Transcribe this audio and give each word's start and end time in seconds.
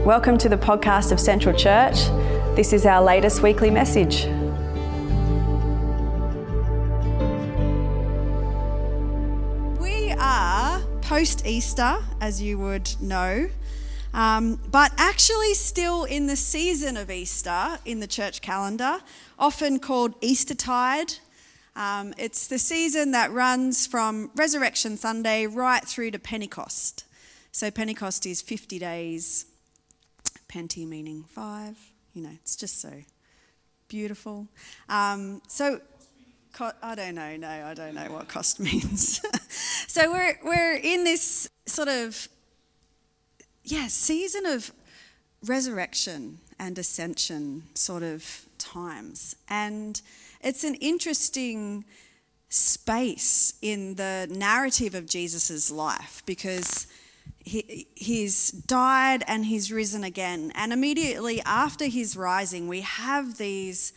Welcome 0.00 0.36
to 0.38 0.48
the 0.48 0.56
podcast 0.56 1.12
of 1.12 1.20
Central 1.20 1.56
Church. 1.56 1.94
This 2.56 2.72
is 2.72 2.86
our 2.86 3.00
latest 3.00 3.40
weekly 3.40 3.70
message. 3.70 4.24
We 9.80 10.10
are 10.18 10.80
post 11.02 11.46
Easter, 11.46 11.98
as 12.20 12.42
you 12.42 12.58
would 12.58 12.90
know, 13.00 13.48
um, 14.12 14.58
but 14.70 14.92
actually 14.98 15.54
still 15.54 16.02
in 16.02 16.26
the 16.26 16.36
season 16.36 16.96
of 16.96 17.08
Easter 17.08 17.78
in 17.84 18.00
the 18.00 18.08
church 18.08 18.40
calendar, 18.40 18.98
often 19.38 19.78
called 19.78 20.20
Eastertide. 20.20 21.14
Um, 21.76 22.12
it's 22.18 22.48
the 22.48 22.58
season 22.58 23.12
that 23.12 23.30
runs 23.30 23.86
from 23.86 24.30
Resurrection 24.34 24.96
Sunday 24.96 25.46
right 25.46 25.84
through 25.86 26.10
to 26.10 26.18
Pentecost. 26.18 27.04
So 27.52 27.70
Pentecost 27.70 28.26
is 28.26 28.42
50 28.42 28.78
days, 28.78 29.46
Penti 30.52 30.86
meaning 30.86 31.24
five. 31.24 31.76
You 32.14 32.22
know, 32.22 32.30
it's 32.42 32.56
just 32.56 32.80
so 32.80 32.92
beautiful. 33.88 34.48
Um, 34.88 35.40
so 35.48 35.80
Co- 36.52 36.72
I 36.82 36.94
don't 36.94 37.14
know. 37.14 37.36
No, 37.36 37.48
I 37.48 37.72
don't 37.74 37.94
know 37.94 38.12
what 38.12 38.28
cost 38.28 38.60
means. 38.68 39.20
so 39.88 40.12
we're 40.12 40.38
we're 40.44 40.74
in 40.74 41.04
this 41.04 41.48
sort 41.66 41.88
of 41.88 42.28
yeah 43.64 43.86
season 43.88 44.44
of 44.46 44.70
resurrection 45.46 46.38
and 46.58 46.78
ascension 46.78 47.64
sort 47.74 48.02
of 48.02 48.46
times, 48.58 49.34
and 49.48 50.02
it's 50.42 50.62
an 50.64 50.74
interesting 50.76 51.84
space 52.50 53.54
in 53.62 53.94
the 53.94 54.28
narrative 54.30 54.94
of 54.94 55.06
Jesus's 55.06 55.70
life 55.70 56.22
because 56.26 56.86
he, 57.44 57.86
he's 57.94 58.50
died 58.50 59.24
and 59.26 59.46
he's 59.46 59.72
risen 59.72 60.04
again. 60.04 60.52
And 60.54 60.72
immediately 60.72 61.40
after 61.42 61.86
his 61.86 62.16
rising, 62.16 62.68
we 62.68 62.82
have 62.82 63.38
these 63.38 63.92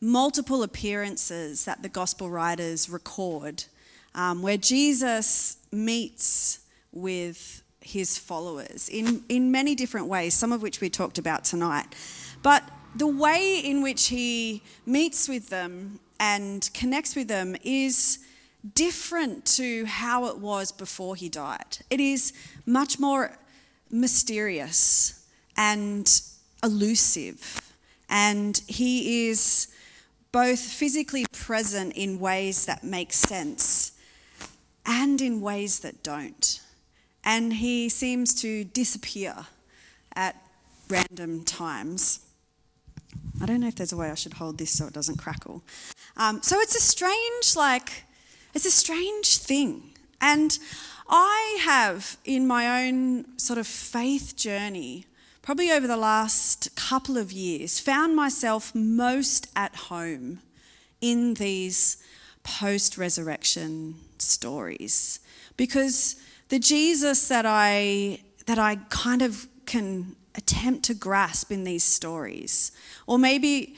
multiple 0.00 0.62
appearances 0.62 1.64
that 1.64 1.82
the 1.82 1.88
gospel 1.88 2.30
writers 2.30 2.88
record 2.88 3.64
um, 4.14 4.42
where 4.42 4.56
Jesus 4.56 5.56
meets 5.72 6.60
with 6.92 7.62
his 7.80 8.16
followers 8.16 8.88
in, 8.88 9.24
in 9.28 9.50
many 9.50 9.74
different 9.74 10.06
ways, 10.06 10.34
some 10.34 10.52
of 10.52 10.62
which 10.62 10.80
we 10.80 10.88
talked 10.88 11.18
about 11.18 11.44
tonight. 11.44 11.86
But 12.42 12.62
the 12.94 13.06
way 13.06 13.58
in 13.58 13.82
which 13.82 14.06
he 14.06 14.62
meets 14.86 15.28
with 15.28 15.48
them 15.48 15.98
and 16.20 16.68
connects 16.72 17.16
with 17.16 17.28
them 17.28 17.56
is 17.64 18.18
different 18.72 19.44
to 19.44 19.84
how 19.84 20.26
it 20.26 20.38
was 20.38 20.72
before 20.72 21.16
he 21.16 21.28
died. 21.28 21.78
It 21.90 22.00
is 22.00 22.32
much 22.64 22.98
more 22.98 23.36
mysterious 23.90 25.26
and 25.56 26.08
elusive. 26.62 27.72
And 28.08 28.60
he 28.66 29.28
is 29.28 29.68
both 30.32 30.60
physically 30.60 31.26
present 31.32 31.92
in 31.94 32.18
ways 32.18 32.66
that 32.66 32.82
make 32.82 33.12
sense 33.12 33.92
and 34.86 35.20
in 35.20 35.40
ways 35.40 35.80
that 35.80 36.02
don't. 36.02 36.60
And 37.24 37.54
he 37.54 37.88
seems 37.88 38.34
to 38.42 38.64
disappear 38.64 39.46
at 40.14 40.36
random 40.88 41.44
times. 41.44 42.20
I 43.40 43.46
don't 43.46 43.60
know 43.60 43.68
if 43.68 43.76
there's 43.76 43.92
a 43.92 43.96
way 43.96 44.10
I 44.10 44.14
should 44.14 44.34
hold 44.34 44.58
this 44.58 44.70
so 44.70 44.86
it 44.86 44.92
doesn't 44.92 45.18
crackle. 45.18 45.62
Um, 46.16 46.42
so 46.42 46.58
it's 46.60 46.76
a 46.76 46.80
strange, 46.80 47.56
like, 47.56 48.04
it's 48.54 48.66
a 48.66 48.70
strange 48.70 49.38
thing. 49.38 49.90
And 50.20 50.58
I 51.08 51.58
have, 51.62 52.16
in 52.24 52.46
my 52.46 52.86
own 52.86 53.38
sort 53.38 53.58
of 53.58 53.66
faith 53.66 54.36
journey, 54.36 55.06
probably 55.42 55.70
over 55.70 55.86
the 55.86 55.96
last 55.96 56.74
couple 56.76 57.18
of 57.18 57.30
years, 57.32 57.78
found 57.78 58.16
myself 58.16 58.74
most 58.74 59.48
at 59.54 59.74
home 59.76 60.40
in 61.00 61.34
these 61.34 62.02
post 62.42 62.96
resurrection 62.96 63.96
stories. 64.18 65.20
Because 65.56 66.16
the 66.48 66.58
Jesus 66.58 67.28
that 67.28 67.44
I, 67.46 68.20
that 68.46 68.58
I 68.58 68.76
kind 68.88 69.20
of 69.20 69.46
can 69.66 70.16
attempt 70.34 70.84
to 70.84 70.94
grasp 70.94 71.52
in 71.52 71.64
these 71.64 71.84
stories, 71.84 72.72
or 73.06 73.18
maybe 73.18 73.76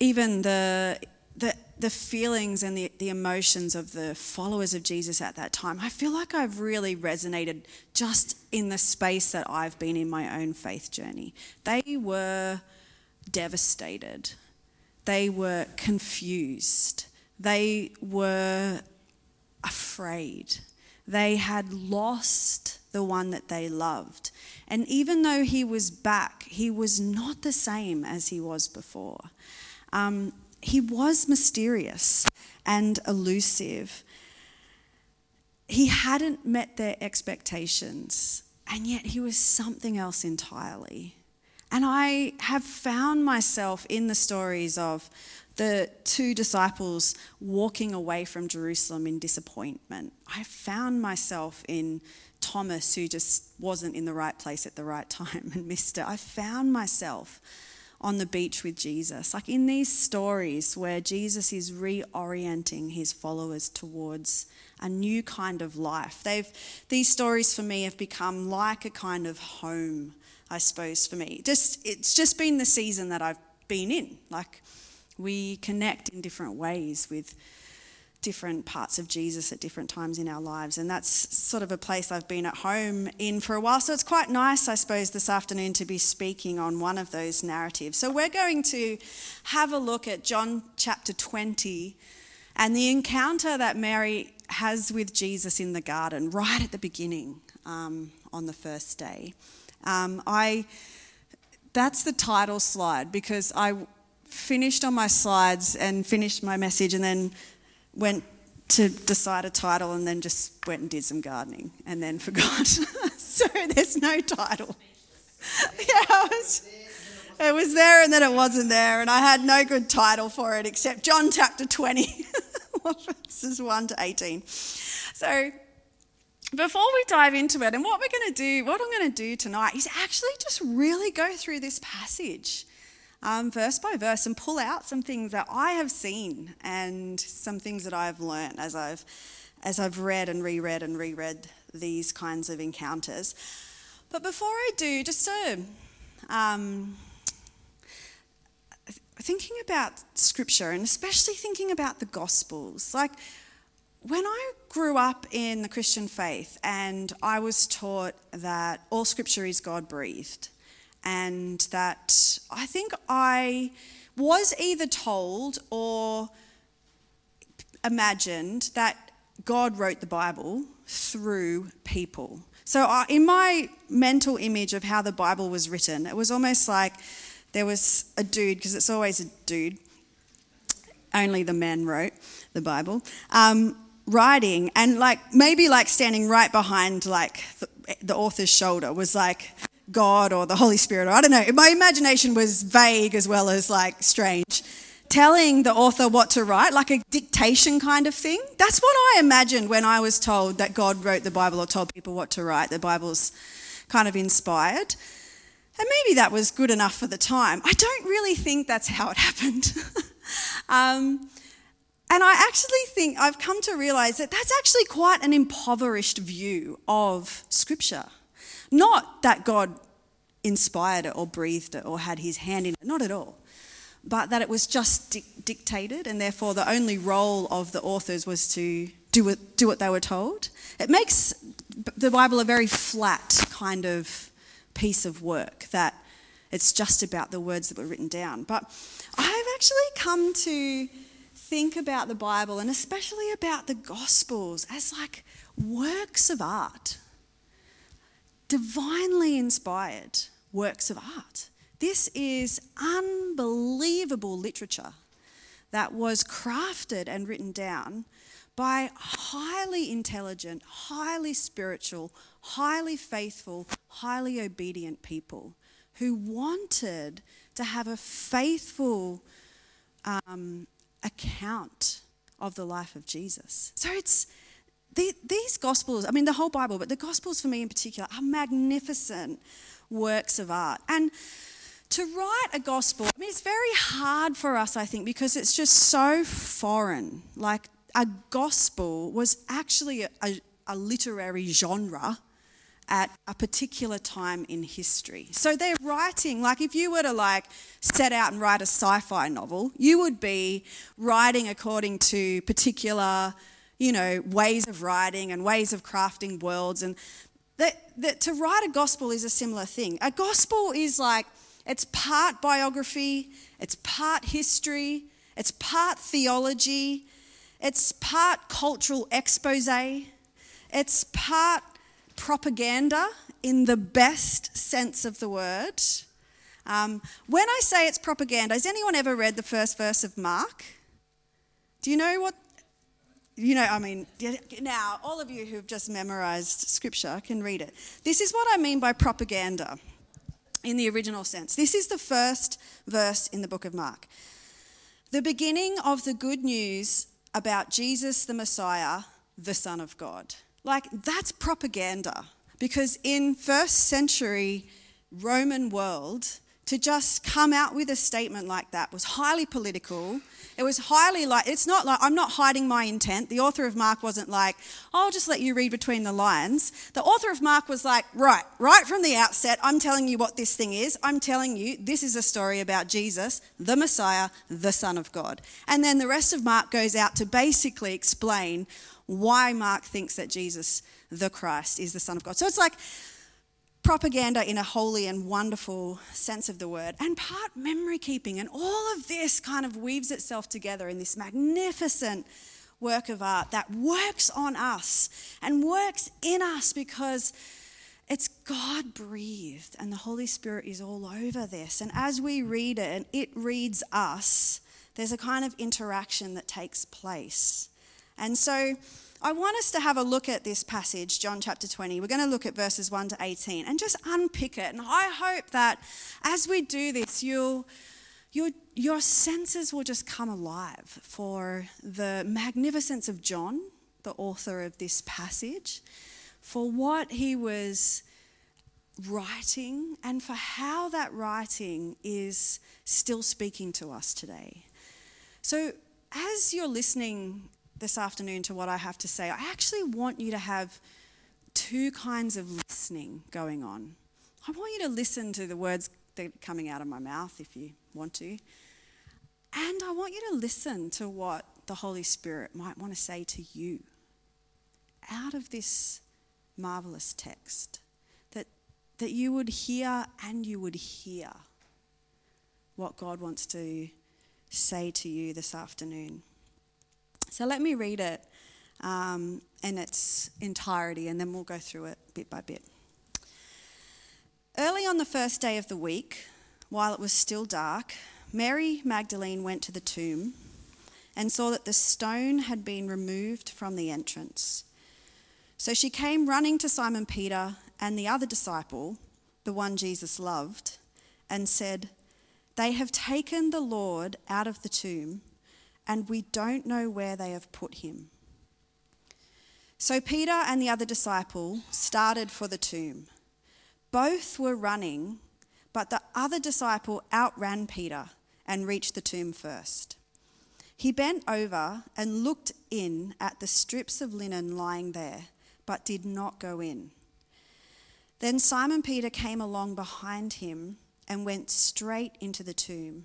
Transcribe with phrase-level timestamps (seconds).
[0.00, 0.98] even the,
[1.36, 5.80] the, the feelings and the, the emotions of the followers of Jesus at that time,
[5.80, 10.40] I feel like I've really resonated just in the space that I've been in my
[10.40, 11.34] own faith journey.
[11.64, 12.60] They were
[13.28, 14.30] devastated,
[15.06, 17.06] they were confused,
[17.38, 18.82] they were
[19.64, 20.58] afraid,
[21.06, 24.30] they had lost the one that they loved.
[24.68, 29.30] And even though he was back, he was not the same as he was before.
[29.92, 30.32] Um,
[30.62, 32.26] he was mysterious
[32.64, 34.04] and elusive.
[35.66, 41.16] He hadn't met their expectations, and yet he was something else entirely.
[41.70, 45.10] And I have found myself in the stories of
[45.56, 50.12] the two disciples walking away from Jerusalem in disappointment.
[50.26, 52.00] I found myself in
[52.40, 56.06] Thomas, who just wasn't in the right place at the right time and missed it.
[56.06, 57.40] I found myself
[58.02, 59.32] on the beach with Jesus.
[59.32, 64.46] Like in these stories where Jesus is reorienting his followers towards
[64.80, 66.22] a new kind of life.
[66.24, 66.48] They've
[66.88, 70.14] these stories for me have become like a kind of home,
[70.50, 71.40] I suppose for me.
[71.44, 74.18] Just it's just been the season that I've been in.
[74.28, 74.62] Like
[75.16, 77.34] we connect in different ways with
[78.22, 80.78] different parts of Jesus at different times in our lives.
[80.78, 83.80] And that's sort of a place I've been at home in for a while.
[83.80, 87.42] So it's quite nice, I suppose, this afternoon to be speaking on one of those
[87.42, 87.98] narratives.
[87.98, 88.96] So we're going to
[89.44, 91.96] have a look at John chapter 20
[92.56, 97.40] and the encounter that Mary has with Jesus in the garden right at the beginning
[97.66, 99.34] um, on the first day.
[99.84, 100.64] Um, I
[101.72, 103.74] that's the title slide because I
[104.26, 107.30] finished on my slides and finished my message and then
[107.94, 108.24] went
[108.68, 112.66] to decide a title and then just went and did some gardening and then forgot.
[112.66, 114.76] so there's no title.
[115.78, 116.68] yeah, was,
[117.40, 120.56] it was there and then it wasn't there, and I had no good title for
[120.56, 122.26] it except John chapter 20,
[123.26, 124.42] verses 1 to 18.
[124.46, 125.50] So
[126.54, 129.16] before we dive into it, and what we're going to do, what I'm going to
[129.16, 132.66] do tonight is actually just really go through this passage
[133.22, 137.60] um, verse by verse and pull out some things that I have seen and some
[137.60, 139.04] things that I've learned as I've
[139.64, 143.34] as I've read and reread and reread these kinds of encounters.
[144.10, 145.60] But before I do, just to
[146.28, 146.96] um,
[149.16, 153.12] thinking about scripture and especially thinking about the gospels, like
[154.00, 159.46] when I grew up in the Christian faith and I was taught that all scripture
[159.46, 160.48] is God breathed
[161.04, 163.72] and that I think I
[164.16, 166.28] was either told or
[167.84, 168.96] imagined that
[169.44, 172.40] God wrote the Bible through people.
[172.64, 176.94] So, in my mental image of how the Bible was written, it was almost like
[177.52, 179.78] there was a dude, because it's always a dude,
[181.12, 182.12] only the men wrote
[182.52, 183.76] the Bible, um,
[184.06, 187.68] writing, and like maybe like standing right behind like the,
[188.02, 189.52] the author's shoulder was like
[189.92, 191.44] God or the Holy Spirit, or I don't know.
[191.54, 194.62] My imagination was vague as well as like strange.
[195.08, 198.40] Telling the author what to write, like a dictation kind of thing.
[198.56, 201.92] That's what I imagined when I was told that God wrote the Bible or told
[201.92, 202.70] people what to write.
[202.70, 203.30] The Bible's
[203.88, 204.94] kind of inspired.
[205.78, 207.60] And maybe that was good enough for the time.
[207.64, 209.74] I don't really think that's how it happened.
[210.68, 211.28] um,
[212.10, 216.78] and I actually think I've come to realize that that's actually quite an impoverished view
[216.86, 218.04] of Scripture.
[218.72, 219.78] Not that God
[220.42, 223.38] inspired it or breathed it or had his hand in it, not at all.
[224.02, 228.26] But that it was just di- dictated, and therefore the only role of the authors
[228.26, 230.48] was to do what, do what they were told.
[230.80, 231.34] It makes
[231.96, 234.30] the Bible a very flat kind of
[234.74, 235.94] piece of work that
[236.50, 238.42] it's just about the words that were written down.
[238.42, 238.64] But
[239.16, 240.88] I've actually come to
[241.34, 245.24] think about the Bible and especially about the Gospels as like
[245.56, 246.98] works of art
[248.52, 250.18] divinely inspired
[250.52, 251.48] works of art.
[251.78, 254.92] This is unbelievable literature
[255.70, 258.04] that was crafted and written down
[258.54, 262.12] by highly intelligent, highly spiritual,
[262.42, 265.54] highly faithful, highly obedient people
[265.94, 267.22] who wanted
[267.54, 269.24] to have a faithful
[270.04, 270.66] um,
[271.02, 272.02] account
[272.38, 273.72] of the life of Jesus.
[273.76, 274.26] So it's
[274.94, 278.08] the, these Gospels, I mean, the whole Bible, but the Gospels for me in particular,
[278.14, 279.40] are magnificent
[279.90, 280.80] works of art.
[280.88, 281.10] And
[281.90, 285.54] to write a gospel, I mean, it's very hard for us, I think, because it's
[285.54, 287.22] just so foreign.
[287.36, 292.18] Like, a gospel was actually a, a, a literary genre
[292.88, 295.28] at a particular time in history.
[295.32, 297.46] So they're writing, like if you were to like
[297.80, 300.64] set out and write a sci-fi novel, you would be
[300.98, 303.34] writing according to particular
[303.82, 306.84] you know, ways of writing and ways of crafting worlds.
[306.84, 306.94] And
[307.56, 309.98] that, that to write a gospel is a similar thing.
[310.00, 311.26] A gospel is like,
[311.66, 315.02] it's part biography, it's part history,
[315.36, 317.06] it's part theology,
[317.60, 319.68] it's part cultural expose,
[320.72, 321.64] it's part
[322.14, 323.08] propaganda
[323.42, 325.82] in the best sense of the word.
[326.66, 330.64] Um, when I say it's propaganda, has anyone ever read the first verse of Mark?
[331.80, 332.36] Do you know what
[333.36, 334.06] you know, I mean,
[334.60, 337.74] now all of you who've just memorized scripture can read it.
[338.04, 339.78] This is what I mean by propaganda
[340.64, 341.56] in the original sense.
[341.56, 344.06] This is the first verse in the book of Mark.
[345.10, 349.02] The beginning of the good news about Jesus the Messiah,
[349.38, 350.34] the Son of God.
[350.64, 352.26] Like, that's propaganda
[352.58, 354.66] because in first century
[355.10, 360.20] Roman world, to just come out with a statement like that was highly political
[360.56, 363.28] it was highly like, it's not like, I'm not hiding my intent.
[363.28, 364.56] The author of Mark wasn't like,
[364.92, 366.90] I'll just let you read between the lines.
[366.90, 370.36] The author of Mark was like, right, right from the outset, I'm telling you what
[370.36, 370.98] this thing is.
[371.02, 375.40] I'm telling you this is a story about Jesus, the Messiah, the Son of God.
[375.66, 378.66] And then the rest of Mark goes out to basically explain
[379.06, 382.36] why Mark thinks that Jesus, the Christ, is the Son of God.
[382.36, 382.74] So it's like,
[383.82, 388.38] propaganda in a holy and wonderful sense of the word, and part memory keeping.
[388.38, 392.26] And all of this kind of weaves itself together in this magnificent
[392.80, 395.08] work of art that works on us
[395.40, 397.32] and works in us because
[398.08, 401.80] it's God breathed and the Holy Spirit is all over this.
[401.80, 404.60] And as we read it and it reads us,
[404.96, 407.68] there's a kind of interaction that takes place.
[408.18, 408.74] And so,
[409.24, 412.00] I want us to have a look at this passage, John chapter 20.
[412.00, 414.74] We're going to look at verses 1 to 18 and just unpick it.
[414.74, 415.80] And I hope that
[416.24, 417.64] as we do this, you'll,
[418.32, 423.60] your, your senses will just come alive for the magnificence of John,
[424.02, 425.82] the author of this passage,
[426.40, 428.02] for what he was
[429.08, 434.64] writing, and for how that writing is still speaking to us today.
[435.42, 435.70] So,
[436.12, 437.48] as you're listening
[437.82, 440.80] this afternoon to what I have to say, I actually want you to have
[441.52, 443.96] two kinds of listening going on.
[444.46, 447.40] I want you to listen to the words that are coming out of my mouth
[447.40, 448.38] if you want to.
[449.54, 453.24] And I want you to listen to what the Holy Spirit might want to say
[453.24, 453.82] to you
[455.10, 456.02] out of this
[456.56, 457.80] marvelous text
[458.30, 458.46] that,
[458.98, 461.30] that you would hear and you would hear
[462.76, 463.88] what God wants to
[464.50, 466.22] say to you this afternoon.
[467.32, 468.22] So let me read it
[468.82, 472.62] um, in its entirety and then we'll go through it bit by bit.
[474.58, 476.26] Early on the first day of the week,
[476.68, 477.94] while it was still dark,
[478.34, 480.34] Mary Magdalene went to the tomb
[481.16, 484.64] and saw that the stone had been removed from the entrance.
[485.56, 488.98] So she came running to Simon Peter and the other disciple,
[489.44, 490.76] the one Jesus loved,
[491.30, 491.88] and said,
[492.56, 495.22] They have taken the Lord out of the tomb,
[495.86, 498.10] and we don't know where they have put him.
[499.78, 503.06] So Peter and the other disciple started for the tomb.
[503.90, 505.18] Both were running,
[505.72, 508.10] but the other disciple outran Peter
[508.46, 509.96] and reached the tomb first.
[510.76, 515.26] He bent over and looked in at the strips of linen lying there,
[515.66, 516.90] but did not go in.
[518.20, 520.76] Then Simon Peter came along behind him
[521.08, 523.04] and went straight into the tomb.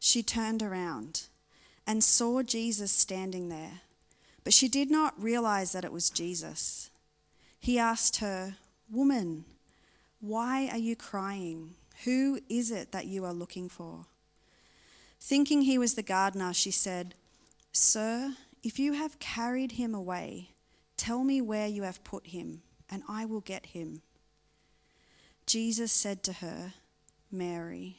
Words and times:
she 0.00 0.22
turned 0.22 0.62
around 0.62 1.26
and 1.86 2.02
saw 2.02 2.42
Jesus 2.42 2.90
standing 2.90 3.50
there, 3.50 3.82
but 4.42 4.54
she 4.54 4.66
did 4.66 4.90
not 4.90 5.22
realize 5.22 5.72
that 5.72 5.84
it 5.84 5.92
was 5.92 6.10
Jesus. 6.10 6.90
He 7.60 7.78
asked 7.78 8.16
her, 8.16 8.56
Woman, 8.90 9.44
why 10.20 10.68
are 10.72 10.78
you 10.78 10.96
crying? 10.96 11.74
Who 12.04 12.40
is 12.48 12.70
it 12.70 12.92
that 12.92 13.06
you 13.06 13.24
are 13.26 13.34
looking 13.34 13.68
for? 13.68 14.06
Thinking 15.20 15.62
he 15.62 15.76
was 15.76 15.94
the 15.94 16.02
gardener, 16.02 16.54
she 16.54 16.70
said, 16.70 17.14
Sir, 17.72 18.36
if 18.62 18.78
you 18.78 18.94
have 18.94 19.18
carried 19.18 19.72
him 19.72 19.94
away, 19.94 20.50
tell 20.96 21.24
me 21.24 21.42
where 21.42 21.68
you 21.68 21.82
have 21.82 22.02
put 22.04 22.28
him, 22.28 22.62
and 22.88 23.02
I 23.06 23.26
will 23.26 23.40
get 23.40 23.66
him. 23.66 24.00
Jesus 25.46 25.92
said 25.92 26.22
to 26.22 26.34
her, 26.34 26.72
Mary. 27.30 27.98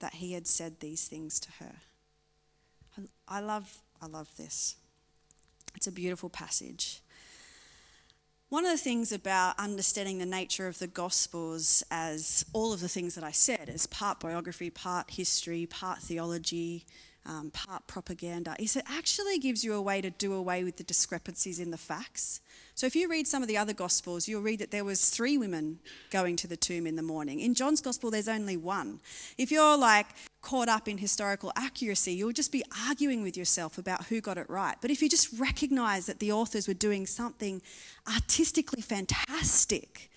that 0.00 0.14
he 0.14 0.32
had 0.32 0.46
said 0.46 0.80
these 0.80 1.06
things 1.06 1.40
to 1.40 1.48
her. 1.60 1.74
I 3.26 3.40
love, 3.40 3.78
I 4.02 4.06
love 4.06 4.36
this. 4.36 4.76
It's 5.74 5.86
a 5.86 5.92
beautiful 5.92 6.28
passage. 6.28 7.00
One 8.48 8.64
of 8.64 8.72
the 8.72 8.78
things 8.78 9.12
about 9.12 9.58
understanding 9.58 10.18
the 10.18 10.26
nature 10.26 10.66
of 10.66 10.78
the 10.78 10.86
Gospels 10.86 11.82
as 11.90 12.46
all 12.54 12.72
of 12.72 12.80
the 12.80 12.88
things 12.88 13.14
that 13.14 13.22
I 13.22 13.30
said, 13.30 13.68
as 13.68 13.86
part 13.86 14.20
biography, 14.20 14.70
part 14.70 15.10
history, 15.10 15.66
part 15.66 15.98
theology, 15.98 16.86
um, 17.26 17.50
part 17.50 17.86
propaganda, 17.86 18.56
is 18.58 18.74
it 18.74 18.84
actually 18.88 19.38
gives 19.38 19.62
you 19.64 19.74
a 19.74 19.82
way 19.82 20.00
to 20.00 20.08
do 20.08 20.32
away 20.32 20.64
with 20.64 20.78
the 20.78 20.82
discrepancies 20.82 21.60
in 21.60 21.70
the 21.70 21.76
facts. 21.76 22.40
So 22.78 22.86
if 22.86 22.94
you 22.94 23.08
read 23.08 23.26
some 23.26 23.42
of 23.42 23.48
the 23.48 23.56
other 23.56 23.72
Gospels, 23.72 24.28
you'll 24.28 24.40
read 24.40 24.60
that 24.60 24.70
there 24.70 24.84
was 24.84 25.10
three 25.10 25.36
women 25.36 25.80
going 26.10 26.36
to 26.36 26.46
the 26.46 26.56
tomb 26.56 26.86
in 26.86 26.94
the 26.94 27.02
morning. 27.02 27.40
In 27.40 27.52
John's 27.52 27.80
Gospel, 27.80 28.08
there's 28.08 28.28
only 28.28 28.56
one. 28.56 29.00
If 29.36 29.50
you're 29.50 29.76
like 29.76 30.06
caught 30.42 30.68
up 30.68 30.86
in 30.86 30.98
historical 30.98 31.50
accuracy, 31.56 32.12
you'll 32.12 32.30
just 32.30 32.52
be 32.52 32.62
arguing 32.86 33.24
with 33.24 33.36
yourself 33.36 33.78
about 33.78 34.04
who 34.04 34.20
got 34.20 34.38
it 34.38 34.48
right. 34.48 34.76
But 34.80 34.92
if 34.92 35.02
you 35.02 35.08
just 35.08 35.40
recognize 35.40 36.06
that 36.06 36.20
the 36.20 36.30
authors 36.30 36.68
were 36.68 36.74
doing 36.74 37.04
something 37.04 37.62
artistically 38.06 38.80
fantastic, 38.80 40.08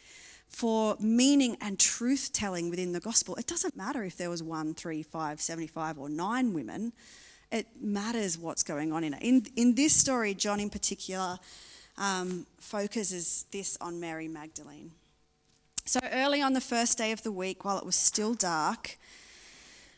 for 0.48 0.98
meaning 1.00 1.58
and 1.62 1.80
truth 1.80 2.30
telling 2.32 2.70
within 2.70 2.92
the 2.92 3.00
gospel. 3.00 3.38
It 3.38 3.48
doesn't 3.48 3.76
matter 3.76 4.04
if 4.04 4.18
there 4.18 4.30
was 4.30 4.44
one, 4.44 4.76
three, 4.76 5.02
five, 5.02 5.42
75, 5.42 5.98
or 5.98 6.10
nine 6.10 6.54
women. 6.54 6.92
It 7.52 7.68
matters 7.80 8.38
what's 8.38 8.62
going 8.62 8.92
on 8.92 9.06
in 9.06 9.14
it. 9.14 9.24
In, 9.24 9.48
in 9.56 9.76
this 9.76 9.96
story, 9.96 10.34
John 10.34 10.60
in 10.60 10.70
particular 10.70 11.40
um, 12.02 12.48
focuses 12.58 13.46
this 13.52 13.78
on 13.80 14.00
Mary 14.00 14.28
Magdalene. 14.28 14.92
So 15.86 16.00
early 16.12 16.42
on 16.42 16.54
the 16.54 16.62
first 16.62 16.98
day 16.98 17.12
of 17.12 17.22
the 17.22 17.32
week, 17.32 17.64
while 17.64 17.78
it 17.78 17.86
was 17.86 17.96
still 17.96 18.34
dark, 18.34 18.98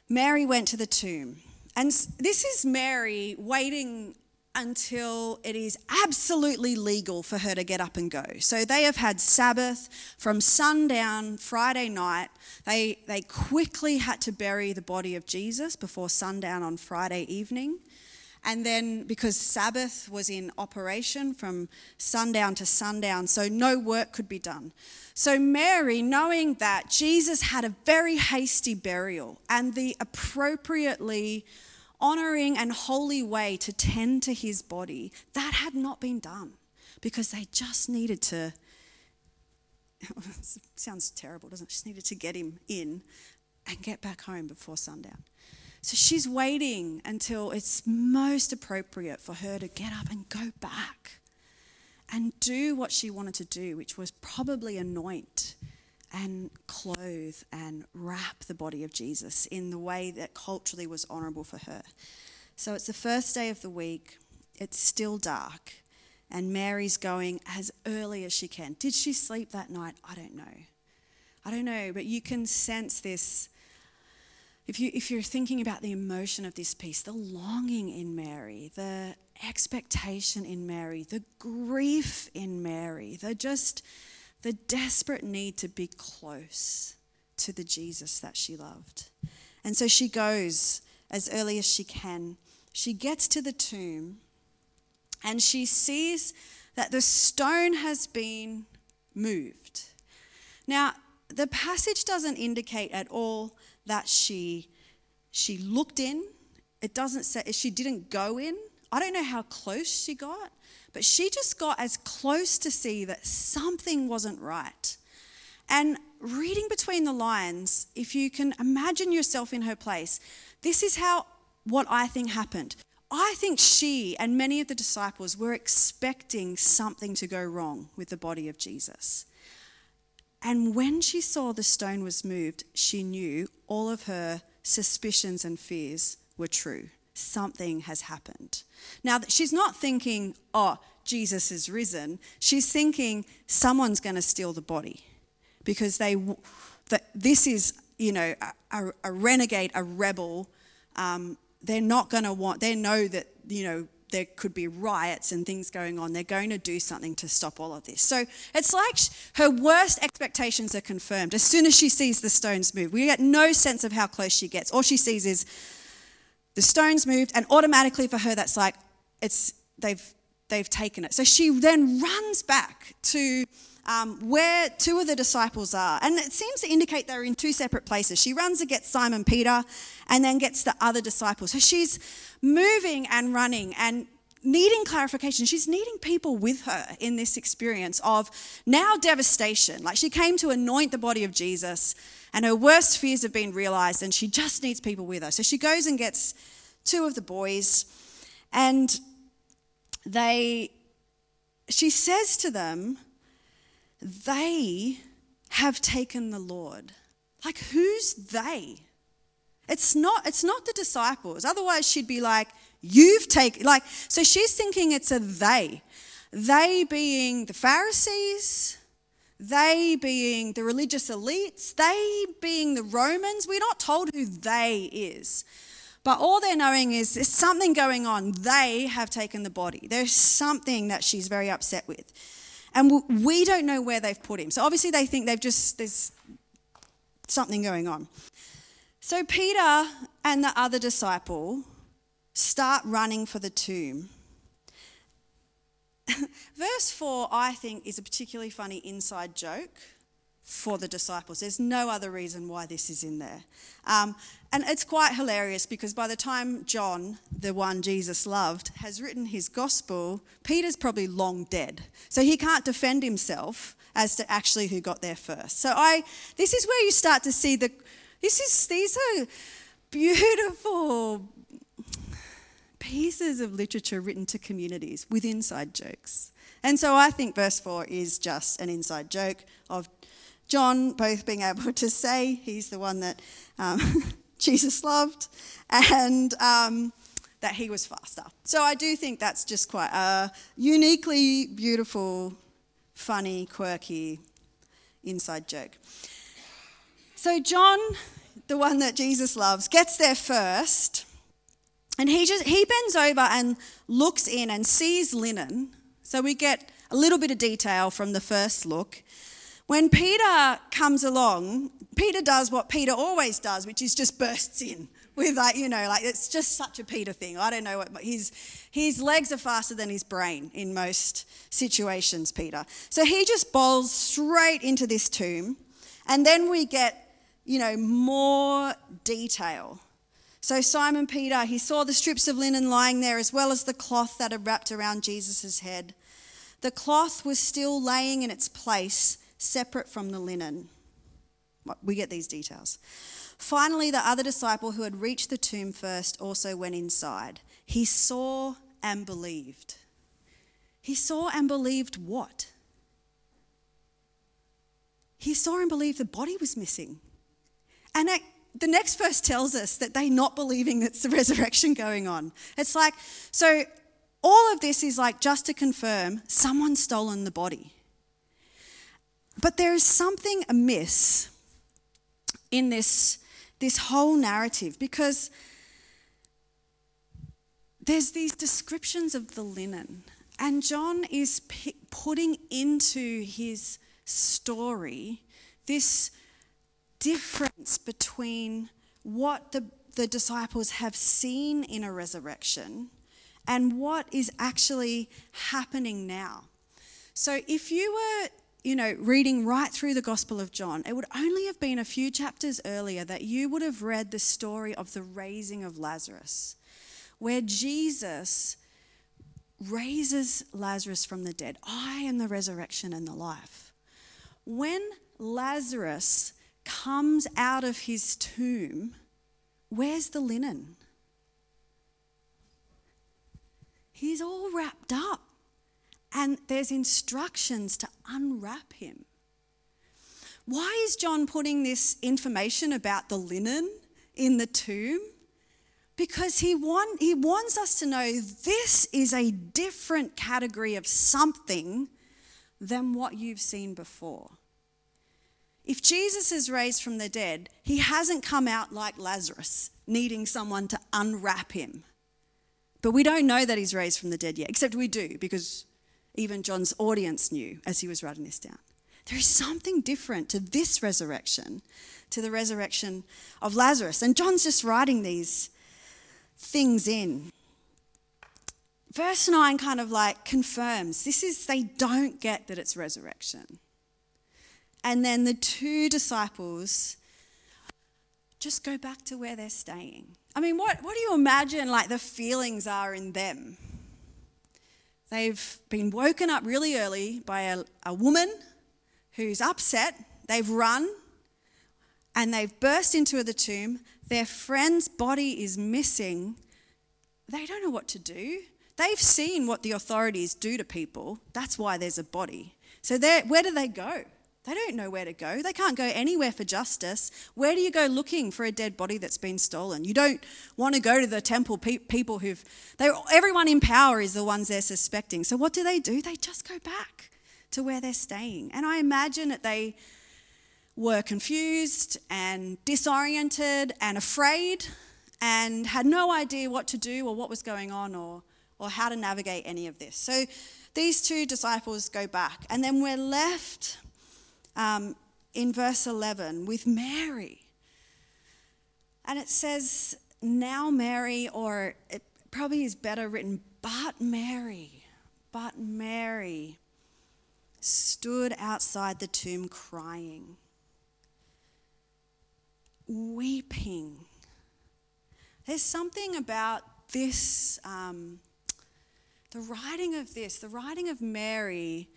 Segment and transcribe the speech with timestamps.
[0.10, 1.38] Mary went to the tomb.
[1.75, 4.15] And this is Mary waiting
[4.53, 8.25] until it is absolutely legal for her to get up and go.
[8.39, 12.29] So they have had Sabbath from sundown Friday night.
[12.65, 17.79] They, they quickly had to bury the body of Jesus before sundown on Friday evening.
[18.45, 24.27] And then, because Sabbath was in operation from sundown to sundown, so no work could
[24.27, 24.73] be done.
[25.13, 31.45] So, Mary, knowing that Jesus had a very hasty burial and the appropriately
[32.01, 36.53] honoring and holy way to tend to his body, that had not been done
[37.00, 38.53] because they just needed to.
[40.75, 41.69] sounds terrible, doesn't it?
[41.69, 43.01] Just needed to get him in
[43.65, 45.23] and get back home before sundown.
[45.84, 51.20] So she's waiting until it's most appropriate for her to get up and go back
[52.10, 55.56] and do what she wanted to do, which was probably anoint
[56.13, 61.44] and clothe and wrap the body of Jesus in the way that culturally was honorable
[61.44, 61.84] for her.
[62.56, 64.20] So it's the first day of the week,
[64.56, 65.74] it's still dark,
[66.32, 68.78] and Mary's going as early as she can.
[68.80, 69.96] Did she sleep that night?
[70.08, 70.44] I don't know.
[71.44, 73.50] I don't know, but you can sense this.
[74.65, 78.72] If, you, if you're thinking about the emotion of this piece, the longing in Mary,
[78.75, 79.15] the
[79.48, 83.86] expectation in Mary, the grief in Mary, the just
[84.41, 86.96] the desperate need to be close
[87.38, 89.10] to the Jesus that she loved.
[89.63, 92.38] And so she goes as early as she can.
[92.74, 94.17] She gets to the tomb
[95.24, 96.34] and she sees
[96.75, 98.65] that the stone has been
[99.15, 99.84] moved.
[100.67, 100.93] Now,
[101.27, 103.55] the passage doesn't indicate at all
[103.86, 104.70] that she
[105.32, 106.24] she looked in.
[106.82, 108.56] It doesn't say she didn't go in.
[108.92, 110.52] I don't know how close she got,
[110.94, 114.98] but she just got as close to see that something wasn't right.
[115.70, 120.20] And reading between the lines, if you can imagine yourself in her place,
[120.62, 121.25] this is how
[121.63, 122.75] what I think happened.
[123.10, 128.10] I think she and many of the disciples were expecting something to go wrong with
[128.10, 129.25] the body of Jesus.
[130.43, 135.59] And when she saw the stone was moved, she knew all of her suspicions and
[135.59, 138.63] fears were true something has happened.
[139.03, 142.19] Now, she's not thinking, oh, Jesus is risen.
[142.39, 145.05] She's thinking someone's going to steal the body
[145.63, 146.15] because they,
[146.89, 148.33] that this is, you know,
[148.71, 150.50] a, a renegade, a rebel.
[150.95, 155.34] Um, they're not going to want, they know that, you know, there could be riots
[155.34, 156.13] and things going on.
[156.13, 158.01] They're going to do something to stop all of this.
[158.01, 158.96] So it's like
[159.36, 162.93] her worst expectations are confirmed as soon as she sees the stones move.
[162.93, 164.72] We get no sense of how close she gets.
[164.72, 165.46] All she sees is
[166.55, 168.75] the stones moved, and automatically for her, that's like,
[169.22, 170.13] it's, they've,
[170.50, 171.13] they've taken it.
[171.13, 173.46] So she then runs back to
[173.86, 176.00] um, where two of the disciples are.
[176.02, 178.22] And it seems to indicate they're in two separate places.
[178.22, 179.63] She runs and gets Simon Peter
[180.08, 181.52] and then gets the other disciples.
[181.52, 182.00] So she's
[182.41, 184.08] moving and running and
[184.43, 185.46] needing clarification.
[185.46, 188.30] She's needing people with her in this experience of
[188.65, 189.84] now devastation.
[189.84, 191.96] Like she came to anoint the body of Jesus,
[192.34, 195.32] and her worst fears have been realized, and she just needs people with her.
[195.32, 196.34] So she goes and gets
[196.84, 197.86] two of the boys,
[198.52, 199.00] and
[200.06, 200.72] they,
[201.69, 202.98] she says to them,
[204.04, 205.00] they
[205.50, 206.92] have taken the Lord.
[207.46, 208.78] Like, who's they?
[209.68, 211.46] It's not, it's not the disciples.
[211.46, 212.50] Otherwise, she'd be like,
[212.86, 215.82] You've taken, like, so she's thinking it's a they.
[216.34, 218.78] They being the Pharisees,
[219.39, 223.48] they being the religious elites, they being the Romans.
[223.48, 225.46] We're not told who they is.
[226.04, 228.34] But all they're knowing is there's something going on.
[228.34, 229.88] They have taken the body.
[229.89, 232.12] There's something that she's very upset with.
[232.75, 234.51] And we don't know where they've put him.
[234.51, 236.12] So obviously they think they've just, there's
[237.27, 238.07] something going on.
[238.99, 239.86] So Peter
[240.23, 241.63] and the other disciple
[242.33, 244.09] start running for the tomb.
[246.55, 249.69] Verse 4, I think, is a particularly funny inside joke
[250.43, 251.39] for the disciples.
[251.39, 253.43] There's no other reason why this is in there.
[253.88, 254.15] Um,
[254.51, 259.27] and it's quite hilarious because by the time John, the one Jesus loved, has written
[259.27, 261.84] his gospel, Peter's probably long dead.
[262.10, 265.60] So he can't defend himself as to actually who got there first.
[265.60, 266.03] So I
[266.36, 267.71] this is where you start to see the
[268.21, 269.25] this is these are
[269.91, 271.21] beautiful
[272.79, 276.32] pieces of literature written to communities with inside jokes.
[276.63, 279.38] And so I think verse 4 is just an inside joke
[279.69, 279.89] of
[280.47, 283.21] John both being able to say he's the one that
[283.58, 283.79] um,
[284.38, 285.27] Jesus loved
[285.69, 286.93] and um,
[287.41, 288.23] that he was faster.
[288.43, 292.34] So I do think that's just quite a uniquely beautiful,
[292.93, 294.19] funny, quirky
[295.03, 295.71] inside joke.
[297.15, 297.79] So John,
[298.47, 301.06] the one that Jesus loves, gets there first
[301.97, 305.69] and he just he bends over and looks in and sees linen.
[306.01, 309.03] So we get a little bit of detail from the first look.
[309.67, 314.88] When Peter comes along, Peter does what Peter always does, which is just bursts in
[315.15, 317.38] with like you know like it's just such a Peter thing.
[317.38, 318.32] I don't know what his
[318.71, 322.32] his legs are faster than his brain in most situations.
[322.32, 325.58] Peter, so he just bowls straight into this tomb,
[326.08, 328.73] and then we get you know more
[329.04, 329.80] detail
[330.43, 333.73] so Simon Peter, he saw the strips of linen lying there as well as the
[333.73, 335.93] cloth that had wrapped around Jesus' head.
[336.60, 340.69] The cloth was still laying in its place, separate from the linen.
[341.82, 342.79] We get these details.
[343.38, 347.39] Finally, the other disciple who had reached the tomb first also went inside.
[347.65, 349.75] He saw and believed.
[350.82, 352.51] He saw and believed what?
[355.17, 356.99] He saw and believed the body was missing.
[357.95, 358.10] And
[358.56, 362.34] the next verse tells us that they're not believing that's the resurrection going on.
[362.58, 362.93] It's like,
[363.32, 363.63] so
[364.21, 367.73] all of this is like just to confirm someone's stolen the body.
[369.41, 371.30] But there is something amiss
[372.52, 373.17] in this,
[373.60, 375.32] this whole narrative because
[377.86, 380.04] there's these descriptions of the linen,
[380.39, 385.24] and John is p- putting into his story
[385.65, 386.12] this
[387.00, 388.69] difference between
[389.04, 389.65] what the,
[389.96, 392.89] the disciples have seen in a resurrection
[393.48, 395.10] and what is actually
[395.50, 396.46] happening now.
[397.13, 398.30] So if you were
[398.63, 401.86] you know, reading right through the Gospel of John, it would only have been a
[401.86, 406.56] few chapters earlier that you would have read the story of the raising of Lazarus,
[407.19, 408.56] where Jesus
[409.69, 411.58] raises Lazarus from the dead.
[411.63, 413.73] I am the resurrection and the life.
[414.45, 414.82] When
[415.19, 418.95] Lazarus comes out of his tomb,
[419.69, 420.78] where's the linen?
[423.91, 425.21] He's all wrapped up,
[426.13, 429.06] and there's instructions to unwrap him.
[430.45, 433.69] Why is John putting this information about the linen
[434.13, 434.99] in the tomb?
[435.95, 441.88] Because he, want, he wants us to know this is a different category of something
[442.60, 444.32] than what you've seen before.
[445.63, 450.67] If Jesus is raised from the dead, he hasn't come out like Lazarus, needing someone
[450.69, 451.84] to unwrap him.
[452.82, 455.65] But we don't know that he's raised from the dead yet, except we do, because
[456.15, 458.60] even John's audience knew as he was writing this down.
[459.06, 461.62] There is something different to this resurrection,
[462.12, 463.04] to the resurrection
[463.41, 464.02] of Lazarus.
[464.02, 465.49] And John's just writing these
[466.38, 467.32] things in.
[468.93, 473.60] Verse 9 kind of like confirms this is, they don't get that it's resurrection.
[474.84, 476.97] And then the two disciples
[478.39, 480.15] just go back to where they're staying.
[480.36, 483.58] I mean, what, what do you imagine like the feelings are in them?
[485.13, 488.34] They've been woken up really early by a, a woman
[489.12, 489.93] who's upset.
[490.28, 490.89] They've run
[492.15, 493.82] and they've burst into the tomb.
[494.08, 496.38] Their friend's body is missing.
[497.30, 498.39] They don't know what to do.
[498.76, 501.19] They've seen what the authorities do to people.
[501.32, 502.56] That's why there's a body.
[502.82, 502.97] So
[503.28, 504.06] where do they go?
[504.45, 505.41] They don't know where to go.
[505.41, 507.12] They can't go anywhere for justice.
[507.34, 509.86] Where do you go looking for a dead body that's been stolen?
[509.86, 510.21] You don't
[510.58, 512.43] want to go to the temple pe- people who've
[512.77, 515.23] they everyone in power is the ones they're suspecting.
[515.23, 516.01] So what do they do?
[516.01, 517.10] They just go back
[517.51, 518.51] to where they're staying.
[518.53, 519.75] And I imagine that they
[520.75, 524.65] were confused and disoriented and afraid
[525.21, 528.23] and had no idea what to do or what was going on or
[528.60, 529.95] or how to navigate any of this.
[529.95, 530.25] So
[530.73, 533.77] these two disciples go back and then we're left
[534.56, 534.96] um,
[535.34, 537.42] in verse 11 with Mary.
[539.06, 544.86] And it says, now Mary, or it probably is better written, but Mary,
[545.32, 546.60] but Mary
[547.60, 550.38] stood outside the tomb crying,
[552.88, 553.98] weeping.
[555.46, 556.62] There's something about
[556.92, 558.20] this, um,
[559.32, 561.89] the writing of this, the writing of Mary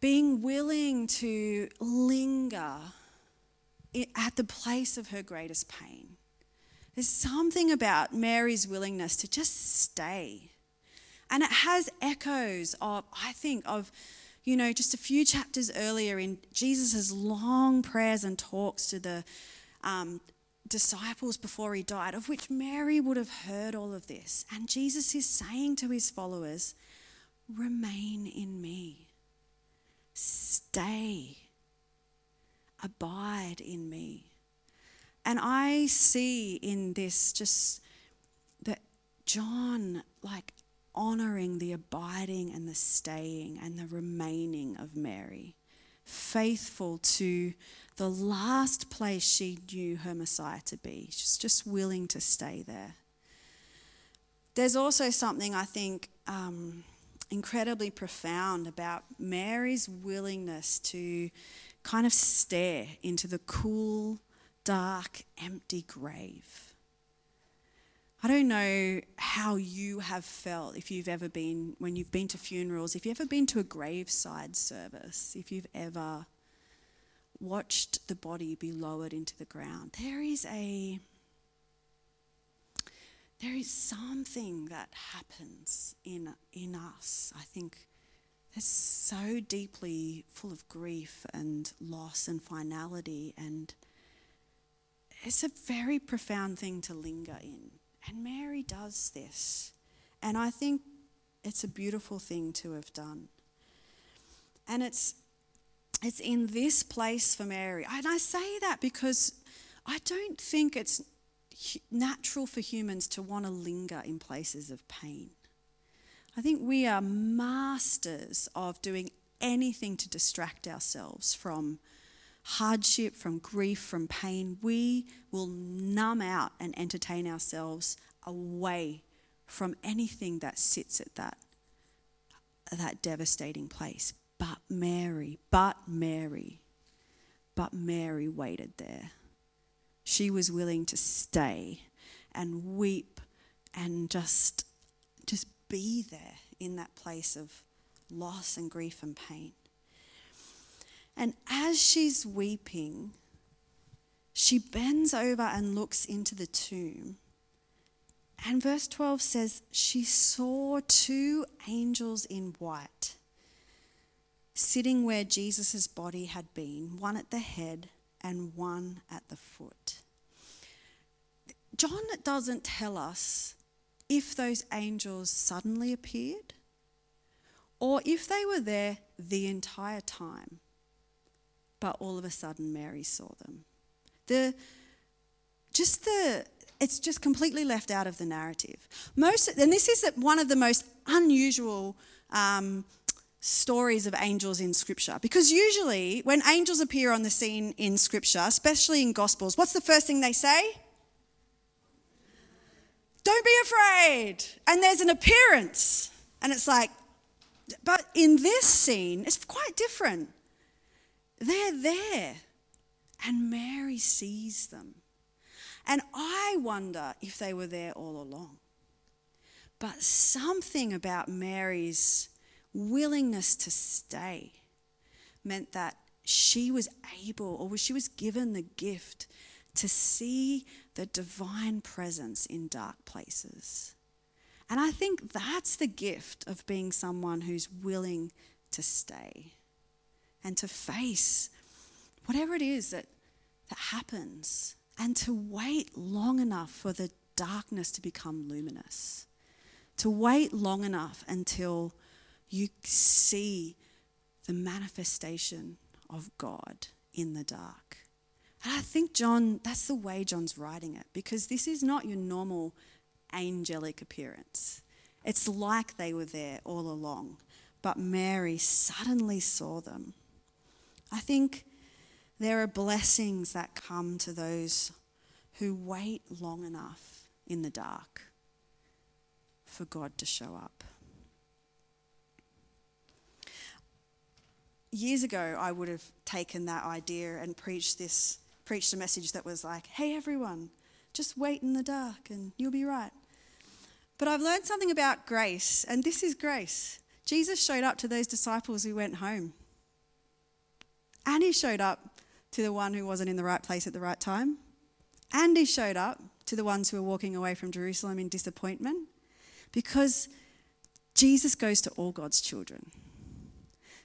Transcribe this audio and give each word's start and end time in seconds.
being 0.00 0.42
willing 0.42 1.06
to 1.06 1.68
linger 1.80 2.76
at 4.14 4.36
the 4.36 4.44
place 4.44 4.98
of 4.98 5.08
her 5.08 5.22
greatest 5.22 5.68
pain. 5.68 6.16
There's 6.94 7.08
something 7.08 7.70
about 7.70 8.14
Mary's 8.14 8.66
willingness 8.66 9.16
to 9.16 9.28
just 9.28 9.80
stay. 9.80 10.50
And 11.30 11.42
it 11.42 11.50
has 11.50 11.90
echoes 12.00 12.74
of, 12.80 13.04
I 13.24 13.32
think, 13.32 13.64
of, 13.66 13.90
you 14.44 14.56
know, 14.56 14.72
just 14.72 14.94
a 14.94 14.98
few 14.98 15.24
chapters 15.24 15.70
earlier 15.76 16.18
in 16.18 16.38
Jesus' 16.52 17.12
long 17.12 17.82
prayers 17.82 18.24
and 18.24 18.38
talks 18.38 18.86
to 18.88 18.98
the 18.98 19.24
um, 19.82 20.20
disciples 20.68 21.36
before 21.36 21.74
he 21.74 21.82
died, 21.82 22.14
of 22.14 22.28
which 22.28 22.48
Mary 22.48 23.00
would 23.00 23.16
have 23.16 23.30
heard 23.46 23.74
all 23.74 23.92
of 23.92 24.06
this. 24.06 24.44
And 24.52 24.68
Jesus 24.68 25.14
is 25.14 25.28
saying 25.28 25.76
to 25.76 25.90
his 25.90 26.10
followers, 26.10 26.74
Remain 27.54 28.26
in 28.26 28.60
me. 28.60 29.05
Stay. 30.18 31.36
Abide 32.82 33.60
in 33.60 33.90
me. 33.90 34.32
And 35.26 35.38
I 35.38 35.84
see 35.84 36.54
in 36.56 36.94
this 36.94 37.34
just 37.34 37.82
that 38.62 38.78
John, 39.26 40.04
like, 40.22 40.54
honoring 40.94 41.58
the 41.58 41.72
abiding 41.72 42.50
and 42.54 42.66
the 42.66 42.74
staying 42.74 43.60
and 43.62 43.78
the 43.78 43.86
remaining 43.94 44.78
of 44.78 44.96
Mary, 44.96 45.54
faithful 46.02 46.96
to 46.96 47.52
the 47.96 48.08
last 48.08 48.88
place 48.88 49.22
she 49.22 49.58
knew 49.70 49.96
her 49.96 50.14
Messiah 50.14 50.62
to 50.64 50.78
be. 50.78 51.08
She's 51.10 51.36
just 51.36 51.66
willing 51.66 52.08
to 52.08 52.22
stay 52.22 52.64
there. 52.66 52.94
There's 54.54 54.76
also 54.76 55.10
something 55.10 55.54
I 55.54 55.64
think 55.64 56.08
um, 56.26 56.84
incredibly 57.30 57.90
profound 57.90 58.66
about 58.66 59.04
Mary's 59.18 59.88
willingness 59.88 60.78
to 60.80 61.30
kind 61.82 62.06
of 62.06 62.12
stare 62.12 62.86
into 63.02 63.26
the 63.26 63.38
cool, 63.38 64.20
dark, 64.64 65.22
empty 65.42 65.82
grave. 65.82 66.74
I 68.22 68.28
don't 68.28 68.48
know 68.48 69.00
how 69.16 69.56
you 69.56 70.00
have 70.00 70.24
felt 70.24 70.76
if 70.76 70.90
you've 70.90 71.08
ever 71.08 71.28
been, 71.28 71.76
when 71.78 71.96
you've 71.96 72.10
been 72.10 72.28
to 72.28 72.38
funerals, 72.38 72.96
if 72.96 73.06
you've 73.06 73.20
ever 73.20 73.28
been 73.28 73.46
to 73.46 73.60
a 73.60 73.64
graveside 73.64 74.56
service, 74.56 75.36
if 75.36 75.52
you've 75.52 75.66
ever 75.74 76.26
watched 77.38 78.08
the 78.08 78.14
body 78.14 78.54
be 78.54 78.72
lowered 78.72 79.12
into 79.12 79.36
the 79.36 79.44
ground. 79.44 79.96
There 80.02 80.22
is 80.22 80.46
a 80.46 80.98
there 83.40 83.54
is 83.54 83.70
something 83.70 84.66
that 84.66 84.88
happens 85.12 85.94
in, 86.04 86.34
in 86.52 86.74
us, 86.74 87.32
I 87.36 87.42
think, 87.42 87.76
that's 88.54 88.66
so 88.66 89.40
deeply 89.46 90.24
full 90.28 90.52
of 90.52 90.66
grief 90.68 91.26
and 91.34 91.70
loss 91.80 92.28
and 92.28 92.40
finality. 92.40 93.34
And 93.36 93.74
it's 95.22 95.44
a 95.44 95.50
very 95.66 95.98
profound 95.98 96.58
thing 96.58 96.80
to 96.82 96.94
linger 96.94 97.36
in. 97.42 97.72
And 98.08 98.24
Mary 98.24 98.62
does 98.62 99.10
this. 99.14 99.72
And 100.22 100.38
I 100.38 100.50
think 100.50 100.80
it's 101.44 101.64
a 101.64 101.68
beautiful 101.68 102.18
thing 102.18 102.52
to 102.54 102.72
have 102.72 102.92
done. 102.92 103.28
And 104.66 104.82
it's 104.82 105.14
it's 106.02 106.20
in 106.20 106.48
this 106.48 106.82
place 106.82 107.34
for 107.34 107.44
Mary. 107.44 107.86
And 107.90 108.06
I 108.06 108.18
say 108.18 108.58
that 108.60 108.80
because 108.80 109.32
I 109.86 109.98
don't 110.04 110.38
think 110.38 110.76
it's 110.76 111.02
natural 111.90 112.46
for 112.46 112.60
humans 112.60 113.08
to 113.08 113.22
want 113.22 113.44
to 113.44 113.50
linger 113.50 114.02
in 114.04 114.18
places 114.18 114.70
of 114.70 114.86
pain. 114.88 115.30
I 116.36 116.42
think 116.42 116.60
we 116.62 116.86
are 116.86 117.00
masters 117.00 118.48
of 118.54 118.80
doing 118.82 119.10
anything 119.40 119.96
to 119.96 120.08
distract 120.08 120.68
ourselves 120.68 121.34
from 121.34 121.78
hardship, 122.42 123.16
from 123.16 123.38
grief, 123.38 123.78
from 123.78 124.06
pain. 124.06 124.58
We 124.60 125.06
will 125.30 125.46
numb 125.46 126.22
out 126.22 126.52
and 126.60 126.78
entertain 126.78 127.26
ourselves 127.26 127.96
away 128.26 129.02
from 129.46 129.74
anything 129.82 130.40
that 130.40 130.58
sits 130.58 131.00
at 131.00 131.14
that, 131.14 131.38
that 132.70 133.02
devastating 133.02 133.68
place. 133.68 134.12
But 134.38 134.58
Mary, 134.68 135.38
but 135.50 135.76
Mary, 135.86 136.60
but 137.54 137.72
Mary 137.72 138.28
waited 138.28 138.72
there. 138.76 139.12
She 140.08 140.30
was 140.30 140.52
willing 140.52 140.86
to 140.86 140.96
stay 140.96 141.80
and 142.32 142.76
weep 142.76 143.20
and 143.74 144.08
just, 144.08 144.64
just 145.26 145.48
be 145.68 146.04
there 146.08 146.36
in 146.60 146.76
that 146.76 146.94
place 146.94 147.34
of 147.34 147.64
loss 148.08 148.56
and 148.56 148.70
grief 148.70 149.02
and 149.02 149.16
pain. 149.16 149.52
And 151.16 151.34
as 151.50 151.82
she's 151.82 152.24
weeping, 152.24 153.14
she 154.32 154.60
bends 154.60 155.12
over 155.12 155.42
and 155.42 155.74
looks 155.74 156.04
into 156.04 156.36
the 156.36 156.46
tomb. 156.46 157.16
And 158.46 158.62
verse 158.62 158.86
12 158.86 159.20
says, 159.20 159.62
She 159.72 160.04
saw 160.04 160.78
two 160.86 161.44
angels 161.66 162.26
in 162.26 162.54
white 162.60 163.16
sitting 164.54 165.02
where 165.02 165.24
Jesus' 165.24 165.88
body 165.88 166.26
had 166.26 166.54
been, 166.54 167.00
one 167.00 167.16
at 167.16 167.30
the 167.32 167.40
head 167.40 167.88
and 168.22 168.54
one 168.56 169.00
at 169.10 169.28
the 169.28 169.36
foot. 169.36 169.95
John 171.76 172.02
doesn't 172.24 172.64
tell 172.64 172.96
us 172.96 173.54
if 174.08 174.34
those 174.34 174.64
angels 174.72 175.30
suddenly 175.30 175.92
appeared 175.92 176.54
or 177.80 178.00
if 178.04 178.26
they 178.26 178.44
were 178.46 178.60
there 178.60 178.98
the 179.18 179.46
entire 179.46 180.00
time, 180.00 180.60
but 181.80 181.96
all 182.00 182.18
of 182.18 182.24
a 182.24 182.30
sudden 182.30 182.72
Mary 182.72 183.02
saw 183.02 183.28
them. 183.44 183.64
The, 184.26 184.54
just 185.72 186.04
the, 186.04 186.44
it's 186.80 186.98
just 186.98 187.20
completely 187.20 187.64
left 187.64 187.90
out 187.90 188.06
of 188.06 188.18
the 188.18 188.24
narrative. 188.24 188.88
Most, 189.14 189.48
and 189.48 189.72
this 189.72 189.88
is 189.88 190.10
one 190.16 190.38
of 190.38 190.48
the 190.48 190.56
most 190.56 190.84
unusual 191.06 191.96
um, 192.30 192.84
stories 193.40 194.06
of 194.06 194.14
angels 194.18 194.60
in 194.60 194.72
Scripture. 194.72 195.18
Because 195.20 195.52
usually, 195.52 196.20
when 196.24 196.42
angels 196.48 196.80
appear 196.80 197.12
on 197.12 197.22
the 197.22 197.30
scene 197.30 197.74
in 197.76 197.98
Scripture, 197.98 198.44
especially 198.46 199.02
in 199.02 199.12
Gospels, 199.12 199.56
what's 199.56 199.72
the 199.72 199.80
first 199.80 200.06
thing 200.06 200.20
they 200.20 200.32
say? 200.32 200.76
Don't 203.26 203.44
be 203.44 203.58
afraid. 203.64 204.44
And 204.68 204.80
there's 204.80 205.00
an 205.00 205.10
appearance. 205.10 206.12
And 206.40 206.52
it's 206.52 206.68
like, 206.68 206.90
but 207.82 208.06
in 208.14 208.36
this 208.36 208.64
scene, 208.64 209.24
it's 209.26 209.44
quite 209.44 209.74
different. 209.74 210.28
They're 211.40 211.82
there, 211.82 212.36
and 213.26 213.50
Mary 213.50 213.98
sees 213.98 214.68
them. 214.68 214.94
And 215.88 216.02
I 216.14 216.56
wonder 216.60 217.14
if 217.20 217.36
they 217.36 217.52
were 217.52 217.66
there 217.66 217.90
all 217.94 218.22
along. 218.22 218.58
But 219.80 220.02
something 220.02 220.92
about 220.92 221.28
Mary's 221.28 222.28
willingness 222.72 223.56
to 223.56 223.72
stay 223.72 224.52
meant 225.44 225.72
that 225.72 225.96
she 226.22 226.70
was 226.70 226.88
able 227.26 227.56
or 227.56 227.76
she 227.76 227.92
was 227.92 228.06
given 228.06 228.52
the 228.52 228.62
gift 228.62 229.26
to 229.76 229.88
see 229.88 230.64
the 230.94 231.06
divine 231.06 231.80
presence 231.80 232.46
in 232.46 232.68
dark 232.68 233.04
places. 233.04 233.94
And 234.68 234.80
I 234.80 234.90
think 234.90 235.32
that's 235.32 235.76
the 235.76 235.86
gift 235.86 236.44
of 236.46 236.66
being 236.66 236.90
someone 236.90 237.42
who's 237.42 237.68
willing 237.70 238.32
to 238.72 238.82
stay 238.82 239.52
and 240.42 240.56
to 240.56 240.68
face 240.68 241.50
whatever 242.24 242.54
it 242.54 242.62
is 242.62 242.90
that, 242.90 243.06
that 243.68 243.78
happens 243.78 244.76
and 244.98 245.14
to 245.16 245.32
wait 245.34 245.96
long 245.96 246.40
enough 246.40 246.70
for 246.70 246.92
the 246.92 247.10
darkness 247.36 247.92
to 247.92 248.00
become 248.00 248.48
luminous. 248.48 249.26
To 249.98 250.10
wait 250.10 250.52
long 250.52 250.84
enough 250.84 251.24
until 251.28 251.94
you 252.48 252.68
see 252.82 253.76
the 254.46 254.52
manifestation 254.52 255.76
of 256.08 256.30
God 256.38 256.88
in 257.12 257.34
the 257.34 257.44
dark. 257.44 257.95
And 258.66 258.74
I 258.74 258.80
think 258.80 259.14
John, 259.14 259.60
that's 259.62 259.86
the 259.86 259.94
way 259.94 260.24
John's 260.24 260.58
writing 260.58 260.96
it, 260.96 261.06
because 261.12 261.46
this 261.46 261.68
is 261.68 261.84
not 261.84 262.04
your 262.04 262.16
normal 262.16 262.74
angelic 263.32 264.02
appearance. 264.02 264.82
It's 265.24 265.46
like 265.46 265.96
they 265.96 266.12
were 266.12 266.24
there 266.24 266.58
all 266.64 266.90
along, 266.90 267.36
but 267.80 267.96
Mary 267.96 268.58
suddenly 268.58 269.38
saw 269.38 269.80
them. 269.80 270.14
I 271.12 271.20
think 271.20 271.64
there 272.40 272.60
are 272.60 272.66
blessings 272.66 273.52
that 273.52 273.76
come 273.76 274.18
to 274.18 274.32
those 274.32 274.90
who 275.60 275.72
wait 275.72 276.22
long 276.40 276.64
enough 276.64 277.28
in 277.46 277.62
the 277.62 277.70
dark 277.70 278.22
for 279.64 279.84
God 279.84 280.18
to 280.18 280.26
show 280.26 280.56
up. 280.60 280.82
years 284.96 285.22
ago, 285.22 285.56
I 285.60 285.72
would 285.72 285.88
have 285.88 286.02
taken 286.24 286.66
that 286.66 286.84
idea 286.84 287.36
and 287.36 287.56
preached 287.56 287.98
this, 287.98 288.38
preached 288.66 288.92
a 288.92 288.96
message 288.98 289.32
that 289.32 289.46
was 289.46 289.64
like, 289.64 289.86
hey, 289.86 290.14
everyone, 290.14 290.68
just 291.14 291.38
wait 291.38 291.62
in 291.62 291.72
the 291.72 291.82
dark 291.82 292.28
and 292.28 292.52
you'll 292.58 292.70
be 292.70 292.84
right. 292.84 293.12
But 294.18 294.28
I've 294.28 294.42
learned 294.42 294.66
something 294.66 294.90
about 294.90 295.26
grace, 295.26 295.84
and 295.88 296.02
this 296.02 296.22
is 296.22 296.34
grace. 296.34 297.00
Jesus 297.24 297.62
showed 297.62 297.84
up 297.84 297.96
to 297.98 298.08
those 298.08 298.26
disciples 298.26 298.84
who 298.84 298.94
went 298.94 299.16
home. 299.16 299.52
And 301.26 301.42
he 301.42 301.52
showed 301.52 301.80
up 301.80 302.20
to 302.52 302.62
the 302.62 302.72
one 302.72 302.94
who 302.94 303.06
wasn't 303.06 303.28
in 303.28 303.36
the 303.36 303.44
right 303.44 303.62
place 303.62 303.86
at 303.86 303.92
the 303.92 304.00
right 304.00 304.20
time. 304.20 304.58
And 305.32 305.56
he 305.56 305.64
showed 305.64 305.96
up 305.96 306.22
to 306.46 306.56
the 306.56 306.64
ones 306.64 306.88
who 306.88 306.96
were 306.96 307.08
walking 307.08 307.36
away 307.36 307.54
from 307.54 307.72
Jerusalem 307.72 308.18
in 308.18 308.28
disappointment. 308.28 309.08
Because 309.72 310.28
Jesus 311.14 311.54
goes 311.54 311.80
to 311.82 311.90
all 311.96 312.12
God's 312.12 312.40
children. 312.40 312.90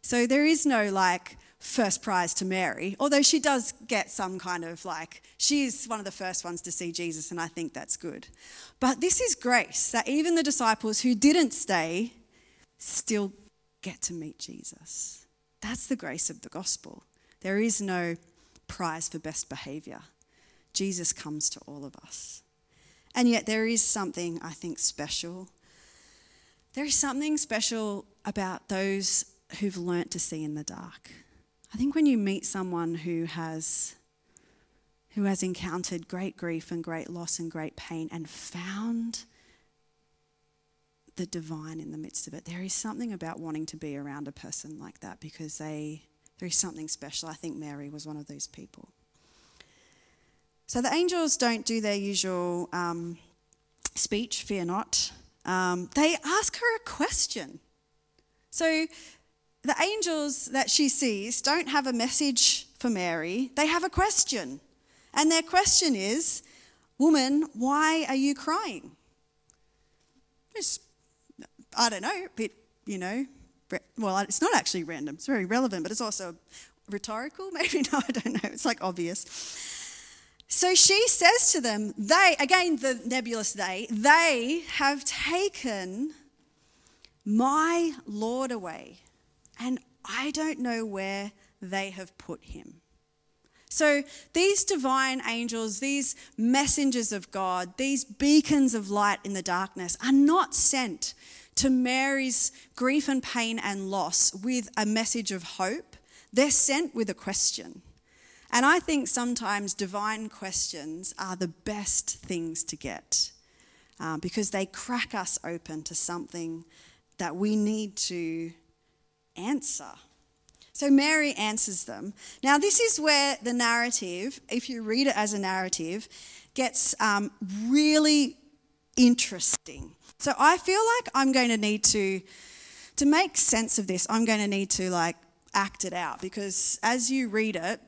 So 0.01 0.25
there 0.25 0.45
is 0.45 0.65
no 0.65 0.89
like 0.89 1.37
first 1.61 2.01
prize 2.01 2.33
to 2.33 2.45
Mary, 2.45 2.95
although 2.99 3.21
she 3.21 3.39
does 3.39 3.73
get 3.87 4.09
some 4.09 4.39
kind 4.39 4.65
of 4.65 4.83
like, 4.83 5.21
she 5.37 5.63
is 5.63 5.85
one 5.85 5.99
of 5.99 6.05
the 6.05 6.11
first 6.11 6.43
ones 6.43 6.61
to 6.63 6.71
see 6.71 6.91
Jesus, 6.91 7.31
and 7.31 7.39
I 7.39 7.47
think 7.47 7.73
that's 7.73 7.95
good. 7.95 8.27
But 8.79 8.99
this 8.99 9.21
is 9.21 9.35
grace 9.35 9.91
that 9.91 10.07
even 10.07 10.35
the 10.35 10.43
disciples 10.43 11.01
who 11.01 11.15
didn't 11.15 11.51
stay 11.51 12.13
still 12.79 13.31
get 13.83 14.01
to 14.03 14.13
meet 14.13 14.39
Jesus. 14.39 15.25
That's 15.61 15.87
the 15.87 15.95
grace 15.95 16.29
of 16.31 16.41
the 16.41 16.49
gospel. 16.49 17.03
There 17.41 17.59
is 17.59 17.79
no 17.79 18.15
prize 18.67 19.07
for 19.07 19.19
best 19.19 19.47
behavior. 19.47 20.01
Jesus 20.73 21.13
comes 21.13 21.49
to 21.51 21.59
all 21.67 21.85
of 21.85 21.95
us. 21.97 22.41
And 23.13 23.29
yet, 23.29 23.45
there 23.45 23.67
is 23.67 23.81
something 23.81 24.39
I 24.41 24.51
think 24.51 24.79
special. 24.79 25.49
There 26.73 26.85
is 26.85 26.95
something 26.95 27.37
special 27.37 28.05
about 28.25 28.69
those 28.69 29.25
who've 29.59 29.77
learnt 29.77 30.11
to 30.11 30.19
see 30.19 30.43
in 30.43 30.55
the 30.55 30.63
dark. 30.63 31.11
I 31.73 31.77
think 31.77 31.95
when 31.95 32.05
you 32.05 32.17
meet 32.17 32.45
someone 32.45 32.95
who 32.95 33.25
has 33.25 33.95
who 35.11 35.23
has 35.23 35.43
encountered 35.43 36.07
great 36.07 36.37
grief 36.37 36.71
and 36.71 36.83
great 36.83 37.09
loss 37.09 37.37
and 37.37 37.51
great 37.51 37.75
pain 37.75 38.07
and 38.13 38.29
found 38.29 39.25
the 41.17 41.25
divine 41.25 41.81
in 41.81 41.91
the 41.91 41.97
midst 41.97 42.27
of 42.27 42.33
it, 42.33 42.45
there 42.45 42.61
is 42.61 42.73
something 42.73 43.11
about 43.11 43.37
wanting 43.37 43.65
to 43.65 43.75
be 43.75 43.97
around 43.97 44.29
a 44.29 44.31
person 44.31 44.79
like 44.79 45.01
that 45.01 45.19
because 45.19 45.57
they 45.57 46.03
there 46.39 46.47
is 46.47 46.57
something 46.57 46.87
special. 46.87 47.29
I 47.29 47.33
think 47.33 47.55
Mary 47.57 47.89
was 47.89 48.07
one 48.07 48.17
of 48.17 48.27
those 48.27 48.47
people. 48.47 48.89
So 50.65 50.81
the 50.81 50.93
angels 50.93 51.37
don't 51.37 51.65
do 51.65 51.81
their 51.81 51.95
usual 51.95 52.69
um, 52.73 53.17
speech, 53.95 54.43
fear 54.43 54.65
not. 54.65 55.11
Um, 55.45 55.89
they 55.95 56.15
ask 56.23 56.57
her 56.57 56.75
a 56.77 56.79
question. 56.79 57.59
So 58.49 58.87
the 59.63 59.75
angels 59.81 60.47
that 60.47 60.69
she 60.69 60.89
sees 60.89 61.41
don't 61.41 61.69
have 61.69 61.87
a 61.87 61.93
message 61.93 62.67
for 62.79 62.89
Mary, 62.89 63.51
they 63.55 63.67
have 63.67 63.83
a 63.83 63.89
question. 63.89 64.59
And 65.13 65.31
their 65.31 65.43
question 65.43 65.95
is, 65.95 66.43
Woman, 66.97 67.49
why 67.53 68.05
are 68.07 68.15
you 68.15 68.35
crying? 68.35 68.91
It's, 70.53 70.79
I 71.75 71.89
don't 71.89 72.03
know, 72.03 72.27
bit, 72.35 72.51
you 72.85 72.99
know, 72.99 73.25
well, 73.97 74.17
it's 74.19 74.41
not 74.41 74.55
actually 74.55 74.83
random. 74.83 75.15
It's 75.15 75.25
very 75.25 75.45
relevant, 75.45 75.83
but 75.83 75.91
it's 75.91 76.01
also 76.01 76.35
rhetorical. 76.89 77.49
Maybe, 77.53 77.83
no, 77.91 77.99
I 78.07 78.11
don't 78.11 78.33
know. 78.33 78.49
It's 78.51 78.65
like 78.65 78.83
obvious. 78.83 79.25
So 80.47 80.75
she 80.75 81.07
says 81.07 81.51
to 81.53 81.61
them, 81.61 81.93
they, 81.97 82.35
again, 82.39 82.75
the 82.75 83.01
nebulous 83.05 83.53
they, 83.53 83.87
they 83.89 84.63
have 84.73 85.03
taken 85.05 86.13
my 87.25 87.93
Lord 88.05 88.51
away, 88.51 88.97
and 89.61 89.79
I 90.03 90.31
don't 90.31 90.59
know 90.59 90.85
where 90.85 91.31
they 91.61 91.91
have 91.91 92.17
put 92.17 92.43
him. 92.43 92.81
So 93.69 94.03
these 94.33 94.65
divine 94.65 95.21
angels, 95.25 95.79
these 95.79 96.15
messengers 96.37 97.13
of 97.13 97.31
God, 97.31 97.77
these 97.77 98.03
beacons 98.03 98.73
of 98.73 98.89
light 98.89 99.19
in 99.23 99.33
the 99.33 99.41
darkness 99.41 99.97
are 100.05 100.11
not 100.11 100.53
sent 100.53 101.13
to 101.55 101.69
Mary's 101.69 102.51
grief 102.75 103.07
and 103.07 103.23
pain 103.23 103.59
and 103.59 103.89
loss 103.89 104.33
with 104.35 104.69
a 104.75 104.85
message 104.85 105.31
of 105.31 105.43
hope. 105.43 105.95
They're 106.33 106.51
sent 106.51 106.93
with 106.93 107.09
a 107.09 107.13
question. 107.13 107.81
And 108.51 108.65
I 108.65 108.79
think 108.79 109.07
sometimes 109.07 109.73
divine 109.73 110.27
questions 110.27 111.13
are 111.17 111.37
the 111.37 111.47
best 111.47 112.17
things 112.17 112.65
to 112.65 112.75
get 112.75 113.31
uh, 114.01 114.17
because 114.17 114.51
they 114.51 114.65
crack 114.65 115.15
us 115.15 115.39
open 115.45 115.83
to 115.83 115.95
something 115.95 116.65
that 117.19 117.37
we 117.37 117.55
need 117.55 117.95
to 117.95 118.51
answer. 119.35 119.91
So 120.73 120.89
Mary 120.89 121.33
answers 121.33 121.83
them. 121.83 122.13
Now, 122.43 122.57
this 122.57 122.79
is 122.79 122.99
where 122.99 123.37
the 123.43 123.53
narrative, 123.53 124.39
if 124.49 124.69
you 124.69 124.81
read 124.81 125.07
it 125.07 125.15
as 125.15 125.33
a 125.33 125.39
narrative, 125.39 126.07
gets 126.53 126.95
um, 126.99 127.31
really 127.67 128.37
interesting. 128.97 129.91
So 130.17 130.33
I 130.37 130.57
feel 130.57 130.79
like 130.97 131.11
I'm 131.13 131.31
going 131.31 131.49
to 131.49 131.57
need 131.57 131.83
to, 131.85 132.21
to 132.95 133.05
make 133.05 133.37
sense 133.37 133.79
of 133.79 133.87
this, 133.87 134.07
I'm 134.09 134.25
going 134.25 134.39
to 134.39 134.47
need 134.47 134.69
to 134.71 134.89
like 134.89 135.17
act 135.53 135.85
it 135.85 135.93
out 135.93 136.21
because 136.21 136.79
as 136.83 137.11
you 137.11 137.27
read 137.27 137.55
it, 137.55 137.79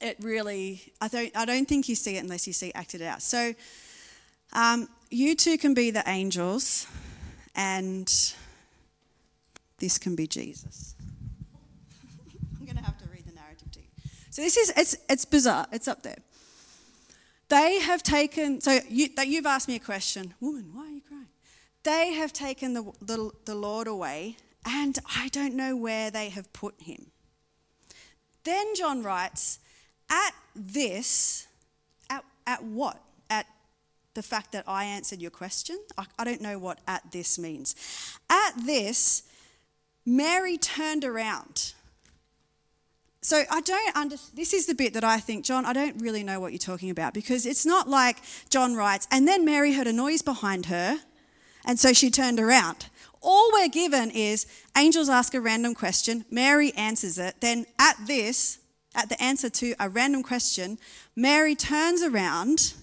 it 0.00 0.16
really, 0.20 0.82
I 1.00 1.08
don't, 1.08 1.36
I 1.36 1.44
don't 1.44 1.68
think 1.68 1.88
you 1.88 1.94
see 1.94 2.16
it 2.16 2.22
unless 2.22 2.46
you 2.46 2.52
see 2.52 2.72
acted 2.74 3.02
out. 3.02 3.22
So 3.22 3.54
um, 4.52 4.88
you 5.10 5.34
two 5.34 5.58
can 5.58 5.74
be 5.74 5.90
the 5.90 6.02
angels 6.06 6.86
and 7.54 8.10
this 9.80 9.98
can 9.98 10.14
be 10.14 10.26
Jesus. 10.26 10.94
I'm 12.58 12.64
going 12.64 12.76
to 12.76 12.84
have 12.84 12.98
to 12.98 13.08
read 13.08 13.26
the 13.26 13.34
narrative 13.34 13.70
to 13.72 13.80
you. 13.80 13.86
So 14.30 14.42
this 14.42 14.56
is 14.56 14.72
it's 14.76 14.96
it's 15.08 15.24
bizarre. 15.24 15.66
It's 15.72 15.88
up 15.88 16.02
there. 16.02 16.18
They 17.48 17.80
have 17.80 18.02
taken 18.04 18.60
so 18.60 18.78
you 18.88 19.08
that 19.16 19.26
you've 19.26 19.46
asked 19.46 19.66
me 19.66 19.74
a 19.74 19.80
question, 19.80 20.34
woman. 20.40 20.70
Why 20.72 20.86
are 20.86 20.90
you 20.90 21.00
crying? 21.00 21.26
They 21.82 22.12
have 22.12 22.32
taken 22.32 22.74
the, 22.74 22.92
the, 23.00 23.30
the 23.46 23.54
Lord 23.54 23.86
away, 23.86 24.36
and 24.64 24.98
I 25.16 25.28
don't 25.28 25.54
know 25.54 25.76
where 25.76 26.10
they 26.10 26.28
have 26.28 26.52
put 26.52 26.74
him. 26.82 27.06
Then 28.44 28.74
John 28.74 29.02
writes, 29.02 29.58
at 30.10 30.32
this, 30.54 31.46
at, 32.10 32.24
at 32.46 32.62
what? 32.62 33.00
At 33.30 33.46
the 34.14 34.22
fact 34.22 34.52
that 34.52 34.64
I 34.66 34.84
answered 34.84 35.20
your 35.20 35.30
question? 35.30 35.78
I, 35.96 36.06
I 36.18 36.24
don't 36.24 36.40
know 36.42 36.58
what 36.58 36.80
at 36.86 37.12
this 37.12 37.38
means. 37.38 37.74
At 38.28 38.52
this, 38.56 39.22
Mary 40.10 40.58
turned 40.58 41.04
around. 41.04 41.72
So 43.22 43.44
I 43.50 43.60
don't 43.60 43.96
understand. 43.96 44.36
This 44.36 44.52
is 44.52 44.66
the 44.66 44.74
bit 44.74 44.94
that 44.94 45.04
I 45.04 45.18
think, 45.18 45.44
John, 45.44 45.64
I 45.64 45.72
don't 45.72 46.00
really 46.00 46.24
know 46.24 46.40
what 46.40 46.52
you're 46.52 46.58
talking 46.58 46.90
about 46.90 47.14
because 47.14 47.46
it's 47.46 47.64
not 47.64 47.88
like 47.88 48.16
John 48.48 48.74
writes, 48.74 49.06
and 49.10 49.28
then 49.28 49.44
Mary 49.44 49.74
heard 49.74 49.86
a 49.86 49.92
noise 49.92 50.22
behind 50.22 50.66
her, 50.66 50.98
and 51.64 51.78
so 51.78 51.92
she 51.92 52.10
turned 52.10 52.40
around. 52.40 52.86
All 53.22 53.50
we're 53.52 53.68
given 53.68 54.10
is 54.10 54.46
angels 54.76 55.08
ask 55.08 55.34
a 55.34 55.40
random 55.40 55.74
question, 55.74 56.24
Mary 56.30 56.72
answers 56.72 57.18
it, 57.18 57.36
then 57.40 57.66
at 57.78 57.96
this, 58.06 58.58
at 58.94 59.10
the 59.10 59.22
answer 59.22 59.50
to 59.50 59.74
a 59.78 59.88
random 59.88 60.22
question, 60.22 60.78
Mary 61.14 61.54
turns 61.54 62.02
around. 62.02 62.74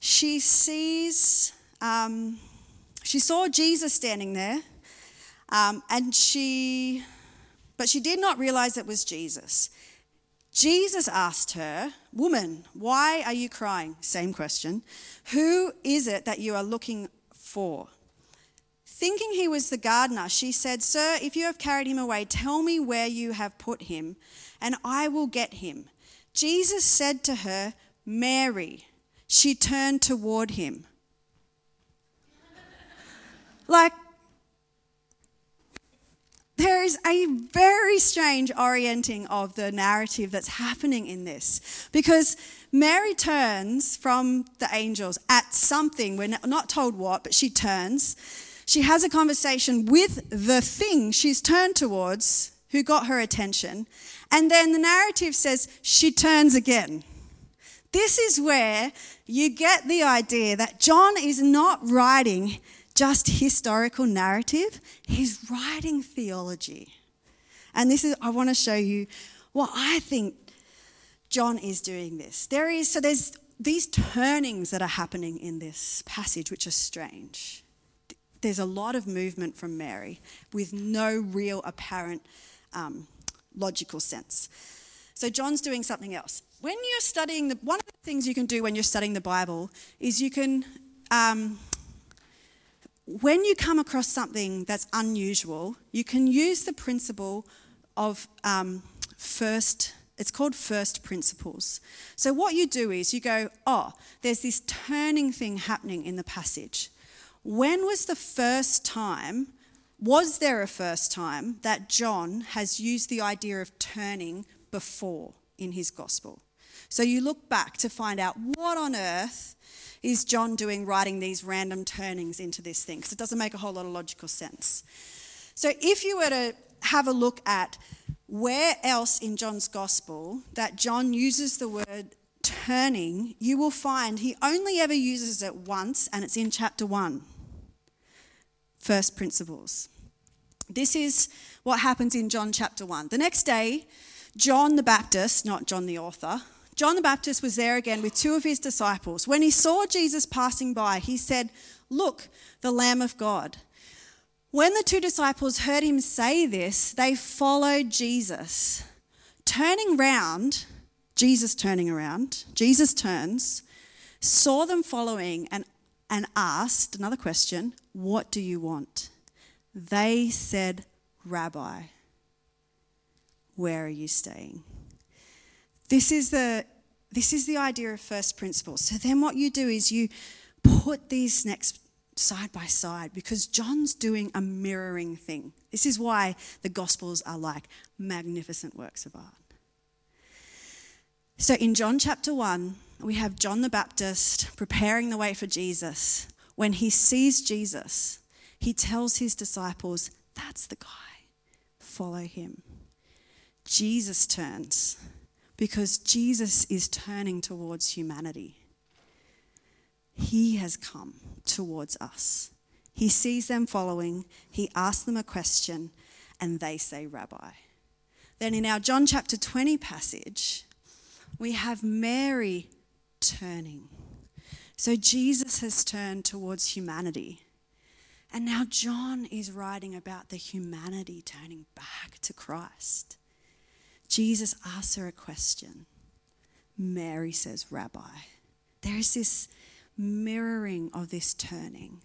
She 0.00 0.40
sees, 0.40 1.52
um, 1.80 2.40
she 3.04 3.20
saw 3.20 3.48
Jesus 3.48 3.94
standing 3.94 4.32
there 4.34 4.62
um, 5.52 5.82
and 5.90 6.14
she, 6.14 7.04
but 7.76 7.88
she 7.88 8.00
did 8.00 8.18
not 8.18 8.38
realize 8.38 8.76
it 8.76 8.86
was 8.86 9.04
Jesus. 9.04 9.68
Jesus 10.50 11.08
asked 11.08 11.52
her, 11.52 11.92
Woman, 12.12 12.64
why 12.72 13.22
are 13.24 13.32
you 13.32 13.48
crying? 13.48 13.96
Same 14.00 14.32
question. 14.32 14.82
Who 15.32 15.72
is 15.84 16.06
it 16.06 16.24
that 16.24 16.38
you 16.38 16.54
are 16.54 16.64
looking 16.64 17.08
for? 17.34 17.88
Thinking 18.86 19.32
he 19.32 19.46
was 19.46 19.68
the 19.68 19.76
gardener, 19.76 20.28
she 20.28 20.52
said, 20.52 20.82
Sir, 20.82 21.18
if 21.20 21.36
you 21.36 21.44
have 21.44 21.58
carried 21.58 21.86
him 21.86 21.98
away, 21.98 22.24
tell 22.24 22.62
me 22.62 22.80
where 22.80 23.06
you 23.06 23.32
have 23.32 23.58
put 23.58 23.82
him, 23.82 24.16
and 24.60 24.76
I 24.84 25.08
will 25.08 25.26
get 25.26 25.54
him. 25.54 25.88
Jesus 26.32 26.84
said 26.84 27.22
to 27.24 27.36
her, 27.36 27.74
Mary. 28.06 28.86
She 29.26 29.54
turned 29.54 30.02
toward 30.02 30.52
him. 30.52 30.86
like, 33.66 33.92
there 36.56 36.82
is 36.82 36.98
a 37.06 37.26
very 37.26 37.98
strange 37.98 38.52
orienting 38.58 39.26
of 39.28 39.54
the 39.54 39.72
narrative 39.72 40.30
that's 40.30 40.48
happening 40.48 41.06
in 41.06 41.24
this 41.24 41.88
because 41.92 42.36
Mary 42.70 43.14
turns 43.14 43.96
from 43.96 44.44
the 44.58 44.68
angels 44.72 45.18
at 45.28 45.54
something, 45.54 46.16
we're 46.16 46.36
not 46.46 46.68
told 46.68 46.96
what, 46.96 47.22
but 47.24 47.34
she 47.34 47.50
turns. 47.50 48.16
She 48.66 48.82
has 48.82 49.02
a 49.02 49.08
conversation 49.08 49.86
with 49.86 50.28
the 50.30 50.60
thing 50.60 51.10
she's 51.10 51.40
turned 51.40 51.76
towards 51.76 52.52
who 52.70 52.82
got 52.82 53.06
her 53.06 53.20
attention. 53.20 53.86
And 54.30 54.50
then 54.50 54.72
the 54.72 54.78
narrative 54.78 55.34
says 55.34 55.68
she 55.82 56.10
turns 56.10 56.54
again. 56.54 57.04
This 57.92 58.18
is 58.18 58.40
where 58.40 58.92
you 59.26 59.50
get 59.54 59.86
the 59.86 60.02
idea 60.02 60.56
that 60.56 60.80
John 60.80 61.14
is 61.18 61.42
not 61.42 61.80
writing 61.82 62.58
just 62.94 63.28
historical 63.28 64.06
narrative, 64.06 64.80
he's 65.02 65.50
writing 65.50 66.02
theology. 66.02 66.94
And 67.74 67.90
this 67.90 68.04
is, 68.04 68.14
I 68.20 68.30
want 68.30 68.50
to 68.50 68.54
show 68.54 68.74
you 68.74 69.06
what 69.52 69.70
I 69.74 70.00
think 70.00 70.34
John 71.28 71.58
is 71.58 71.80
doing 71.80 72.18
this. 72.18 72.46
There 72.46 72.70
is, 72.70 72.90
so 72.90 73.00
there's 73.00 73.32
these 73.58 73.86
turnings 73.86 74.70
that 74.70 74.82
are 74.82 74.88
happening 74.88 75.38
in 75.38 75.58
this 75.58 76.02
passage, 76.04 76.50
which 76.50 76.66
are 76.66 76.72
strange. 76.72 77.64
There's 78.40 78.58
a 78.58 78.64
lot 78.64 78.96
of 78.96 79.06
movement 79.06 79.56
from 79.56 79.78
Mary 79.78 80.20
with 80.52 80.72
no 80.72 81.16
real 81.16 81.62
apparent 81.64 82.22
um, 82.72 83.06
logical 83.56 84.00
sense. 84.00 84.48
So 85.14 85.28
John's 85.28 85.60
doing 85.60 85.82
something 85.82 86.14
else. 86.14 86.42
When 86.60 86.74
you're 86.74 87.00
studying 87.00 87.48
the, 87.48 87.58
one 87.62 87.78
of 87.78 87.86
the 87.86 87.92
things 88.02 88.26
you 88.26 88.34
can 88.34 88.46
do 88.46 88.62
when 88.62 88.74
you're 88.74 88.82
studying 88.82 89.12
the 89.12 89.20
Bible 89.20 89.70
is 90.00 90.20
you 90.20 90.30
can 90.30 90.64
um, 91.10 91.58
when 93.20 93.44
you 93.44 93.54
come 93.54 93.78
across 93.78 94.06
something 94.06 94.64
that's 94.64 94.86
unusual, 94.92 95.76
you 95.90 96.04
can 96.04 96.26
use 96.26 96.64
the 96.64 96.72
principle 96.72 97.46
of 97.96 98.26
um, 98.44 98.82
first, 99.16 99.92
it's 100.16 100.30
called 100.30 100.54
first 100.54 101.02
principles. 101.02 101.80
So, 102.16 102.32
what 102.32 102.54
you 102.54 102.66
do 102.66 102.90
is 102.90 103.12
you 103.12 103.20
go, 103.20 103.50
oh, 103.66 103.92
there's 104.22 104.40
this 104.40 104.60
turning 104.60 105.32
thing 105.32 105.58
happening 105.58 106.06
in 106.06 106.16
the 106.16 106.24
passage. 106.24 106.90
When 107.42 107.84
was 107.84 108.06
the 108.06 108.16
first 108.16 108.84
time, 108.84 109.48
was 110.00 110.38
there 110.38 110.62
a 110.62 110.68
first 110.68 111.12
time 111.12 111.56
that 111.62 111.88
John 111.88 112.42
has 112.52 112.80
used 112.80 113.10
the 113.10 113.20
idea 113.20 113.60
of 113.60 113.78
turning 113.78 114.46
before 114.70 115.34
in 115.58 115.72
his 115.72 115.90
gospel? 115.90 116.40
So, 116.88 117.02
you 117.02 117.20
look 117.20 117.50
back 117.50 117.76
to 117.78 117.90
find 117.90 118.18
out 118.18 118.36
what 118.38 118.78
on 118.78 118.96
earth 118.96 119.54
is 120.02 120.24
John 120.24 120.56
doing 120.56 120.84
writing 120.84 121.20
these 121.20 121.44
random 121.44 121.84
turnings 121.84 122.40
into 122.40 122.60
this 122.60 122.84
thing? 122.84 122.98
Because 122.98 123.12
it 123.12 123.18
doesn't 123.18 123.38
make 123.38 123.54
a 123.54 123.58
whole 123.58 123.72
lot 123.72 123.86
of 123.86 123.92
logical 123.92 124.28
sense. 124.28 124.84
So 125.54 125.72
if 125.80 126.04
you 126.04 126.18
were 126.18 126.28
to 126.30 126.54
have 126.82 127.06
a 127.06 127.12
look 127.12 127.40
at 127.46 127.78
where 128.26 128.76
else 128.82 129.20
in 129.20 129.36
John's 129.36 129.68
gospel 129.68 130.40
that 130.54 130.76
John 130.76 131.12
uses 131.12 131.58
the 131.58 131.68
word 131.68 132.16
turning, 132.42 133.34
you 133.38 133.56
will 133.56 133.70
find 133.70 134.18
he 134.18 134.36
only 134.42 134.80
ever 134.80 134.94
uses 134.94 135.42
it 135.42 135.54
once, 135.54 136.08
and 136.12 136.24
it's 136.24 136.36
in 136.36 136.50
chapter 136.50 136.84
1. 136.84 137.22
First 138.78 139.16
principles. 139.16 139.88
This 140.68 140.96
is 140.96 141.28
what 141.62 141.80
happens 141.80 142.14
in 142.14 142.28
John 142.28 142.50
chapter 142.50 142.84
1. 142.84 143.08
The 143.08 143.18
next 143.18 143.44
day, 143.44 143.86
John 144.36 144.76
the 144.76 144.82
Baptist, 144.82 145.44
not 145.44 145.66
John 145.66 145.86
the 145.86 145.98
author, 145.98 146.42
John 146.82 146.96
the 146.96 147.00
Baptist 147.00 147.44
was 147.44 147.54
there 147.54 147.76
again 147.76 148.02
with 148.02 148.12
two 148.12 148.34
of 148.34 148.42
his 148.42 148.58
disciples. 148.58 149.28
When 149.28 149.40
he 149.40 149.52
saw 149.52 149.86
Jesus 149.86 150.26
passing 150.26 150.74
by, 150.74 150.98
he 150.98 151.16
said, 151.16 151.50
Look, 151.88 152.26
the 152.60 152.72
Lamb 152.72 153.00
of 153.00 153.16
God. 153.16 153.58
When 154.50 154.74
the 154.74 154.82
two 154.84 155.00
disciples 155.00 155.60
heard 155.60 155.84
him 155.84 156.00
say 156.00 156.44
this, 156.44 156.90
they 156.90 157.14
followed 157.14 157.90
Jesus. 157.90 158.82
Turning 159.44 159.96
round, 159.96 160.64
Jesus 161.14 161.54
turning 161.54 161.88
around, 161.88 162.46
Jesus 162.52 162.92
turns, 162.92 163.62
saw 164.18 164.64
them 164.64 164.82
following, 164.82 165.46
and, 165.52 165.64
and 166.10 166.26
asked 166.34 166.96
another 166.96 167.16
question 167.16 167.74
What 167.92 168.28
do 168.32 168.40
you 168.40 168.58
want? 168.58 169.08
They 169.72 170.30
said, 170.30 170.84
Rabbi, 171.24 171.82
where 173.54 173.84
are 173.84 173.88
you 173.88 174.08
staying? 174.08 174.64
This 175.88 176.10
is 176.10 176.30
the 176.30 176.64
this 177.12 177.32
is 177.32 177.46
the 177.46 177.56
idea 177.56 177.92
of 177.92 178.00
first 178.00 178.36
principles. 178.36 178.80
So 178.80 178.96
then 178.96 179.20
what 179.20 179.36
you 179.36 179.50
do 179.50 179.68
is 179.68 179.92
you 179.92 180.08
put 180.62 181.08
these 181.08 181.44
next 181.44 181.78
side 182.16 182.52
by 182.52 182.66
side 182.66 183.12
because 183.14 183.46
John's 183.46 183.94
doing 183.94 184.30
a 184.34 184.40
mirroring 184.40 185.16
thing. 185.16 185.52
This 185.70 185.86
is 185.86 185.98
why 185.98 186.36
the 186.62 186.68
Gospels 186.68 187.22
are 187.22 187.38
like 187.38 187.68
magnificent 187.98 188.76
works 188.76 189.06
of 189.06 189.14
art. 189.14 189.24
So 191.38 191.54
in 191.54 191.74
John 191.74 191.98
chapter 191.98 192.34
1, 192.34 192.74
we 193.00 193.14
have 193.14 193.36
John 193.36 193.62
the 193.62 193.70
Baptist 193.70 194.56
preparing 194.56 195.10
the 195.10 195.16
way 195.16 195.34
for 195.34 195.46
Jesus. 195.46 196.28
When 196.54 196.74
he 196.74 196.90
sees 196.90 197.42
Jesus, 197.42 198.20
he 198.58 198.72
tells 198.72 199.16
his 199.16 199.34
disciples, 199.34 200.10
That's 200.34 200.66
the 200.66 200.76
guy, 200.76 201.26
follow 201.78 202.20
him. 202.20 202.62
Jesus 203.64 204.26
turns 204.26 204.98
because 205.62 205.96
Jesus 205.96 206.64
is 206.64 206.88
turning 206.88 207.40
towards 207.40 207.90
humanity. 207.90 208.56
He 210.12 210.56
has 210.56 210.76
come 210.76 211.14
towards 211.44 211.96
us. 212.00 212.50
He 212.92 213.08
sees 213.08 213.46
them 213.46 213.66
following, 213.66 214.24
he 214.50 214.72
asks 214.74 215.04
them 215.04 215.16
a 215.16 215.22
question, 215.22 215.92
and 216.40 216.58
they 216.58 216.78
say, 216.78 217.06
Rabbi. 217.06 217.50
Then 218.40 218.54
in 218.54 218.66
our 218.66 218.80
John 218.80 219.06
chapter 219.06 219.36
20 219.36 219.78
passage, 219.78 220.64
we 221.38 221.52
have 221.52 221.84
Mary 221.84 222.66
turning. 223.20 223.88
So 224.76 224.96
Jesus 224.96 225.60
has 225.60 225.84
turned 225.84 226.24
towards 226.24 226.74
humanity. 226.74 227.42
And 228.32 228.44
now 228.44 228.64
John 228.68 229.26
is 229.26 229.52
writing 229.52 229.94
about 229.94 230.30
the 230.30 230.38
humanity 230.38 231.22
turning 231.22 231.66
back 231.76 232.18
to 232.22 232.32
Christ. 232.32 233.16
Jesus 234.12 234.54
asks 234.66 234.96
her 234.96 235.06
a 235.08 235.12
question. 235.12 235.86
Mary 236.76 237.32
says, 237.32 237.64
Rabbi. 237.70 238.10
There 238.82 238.98
is 238.98 239.14
this 239.14 239.48
mirroring 239.96 240.90
of 240.92 241.08
this 241.08 241.32
turning. 241.32 242.02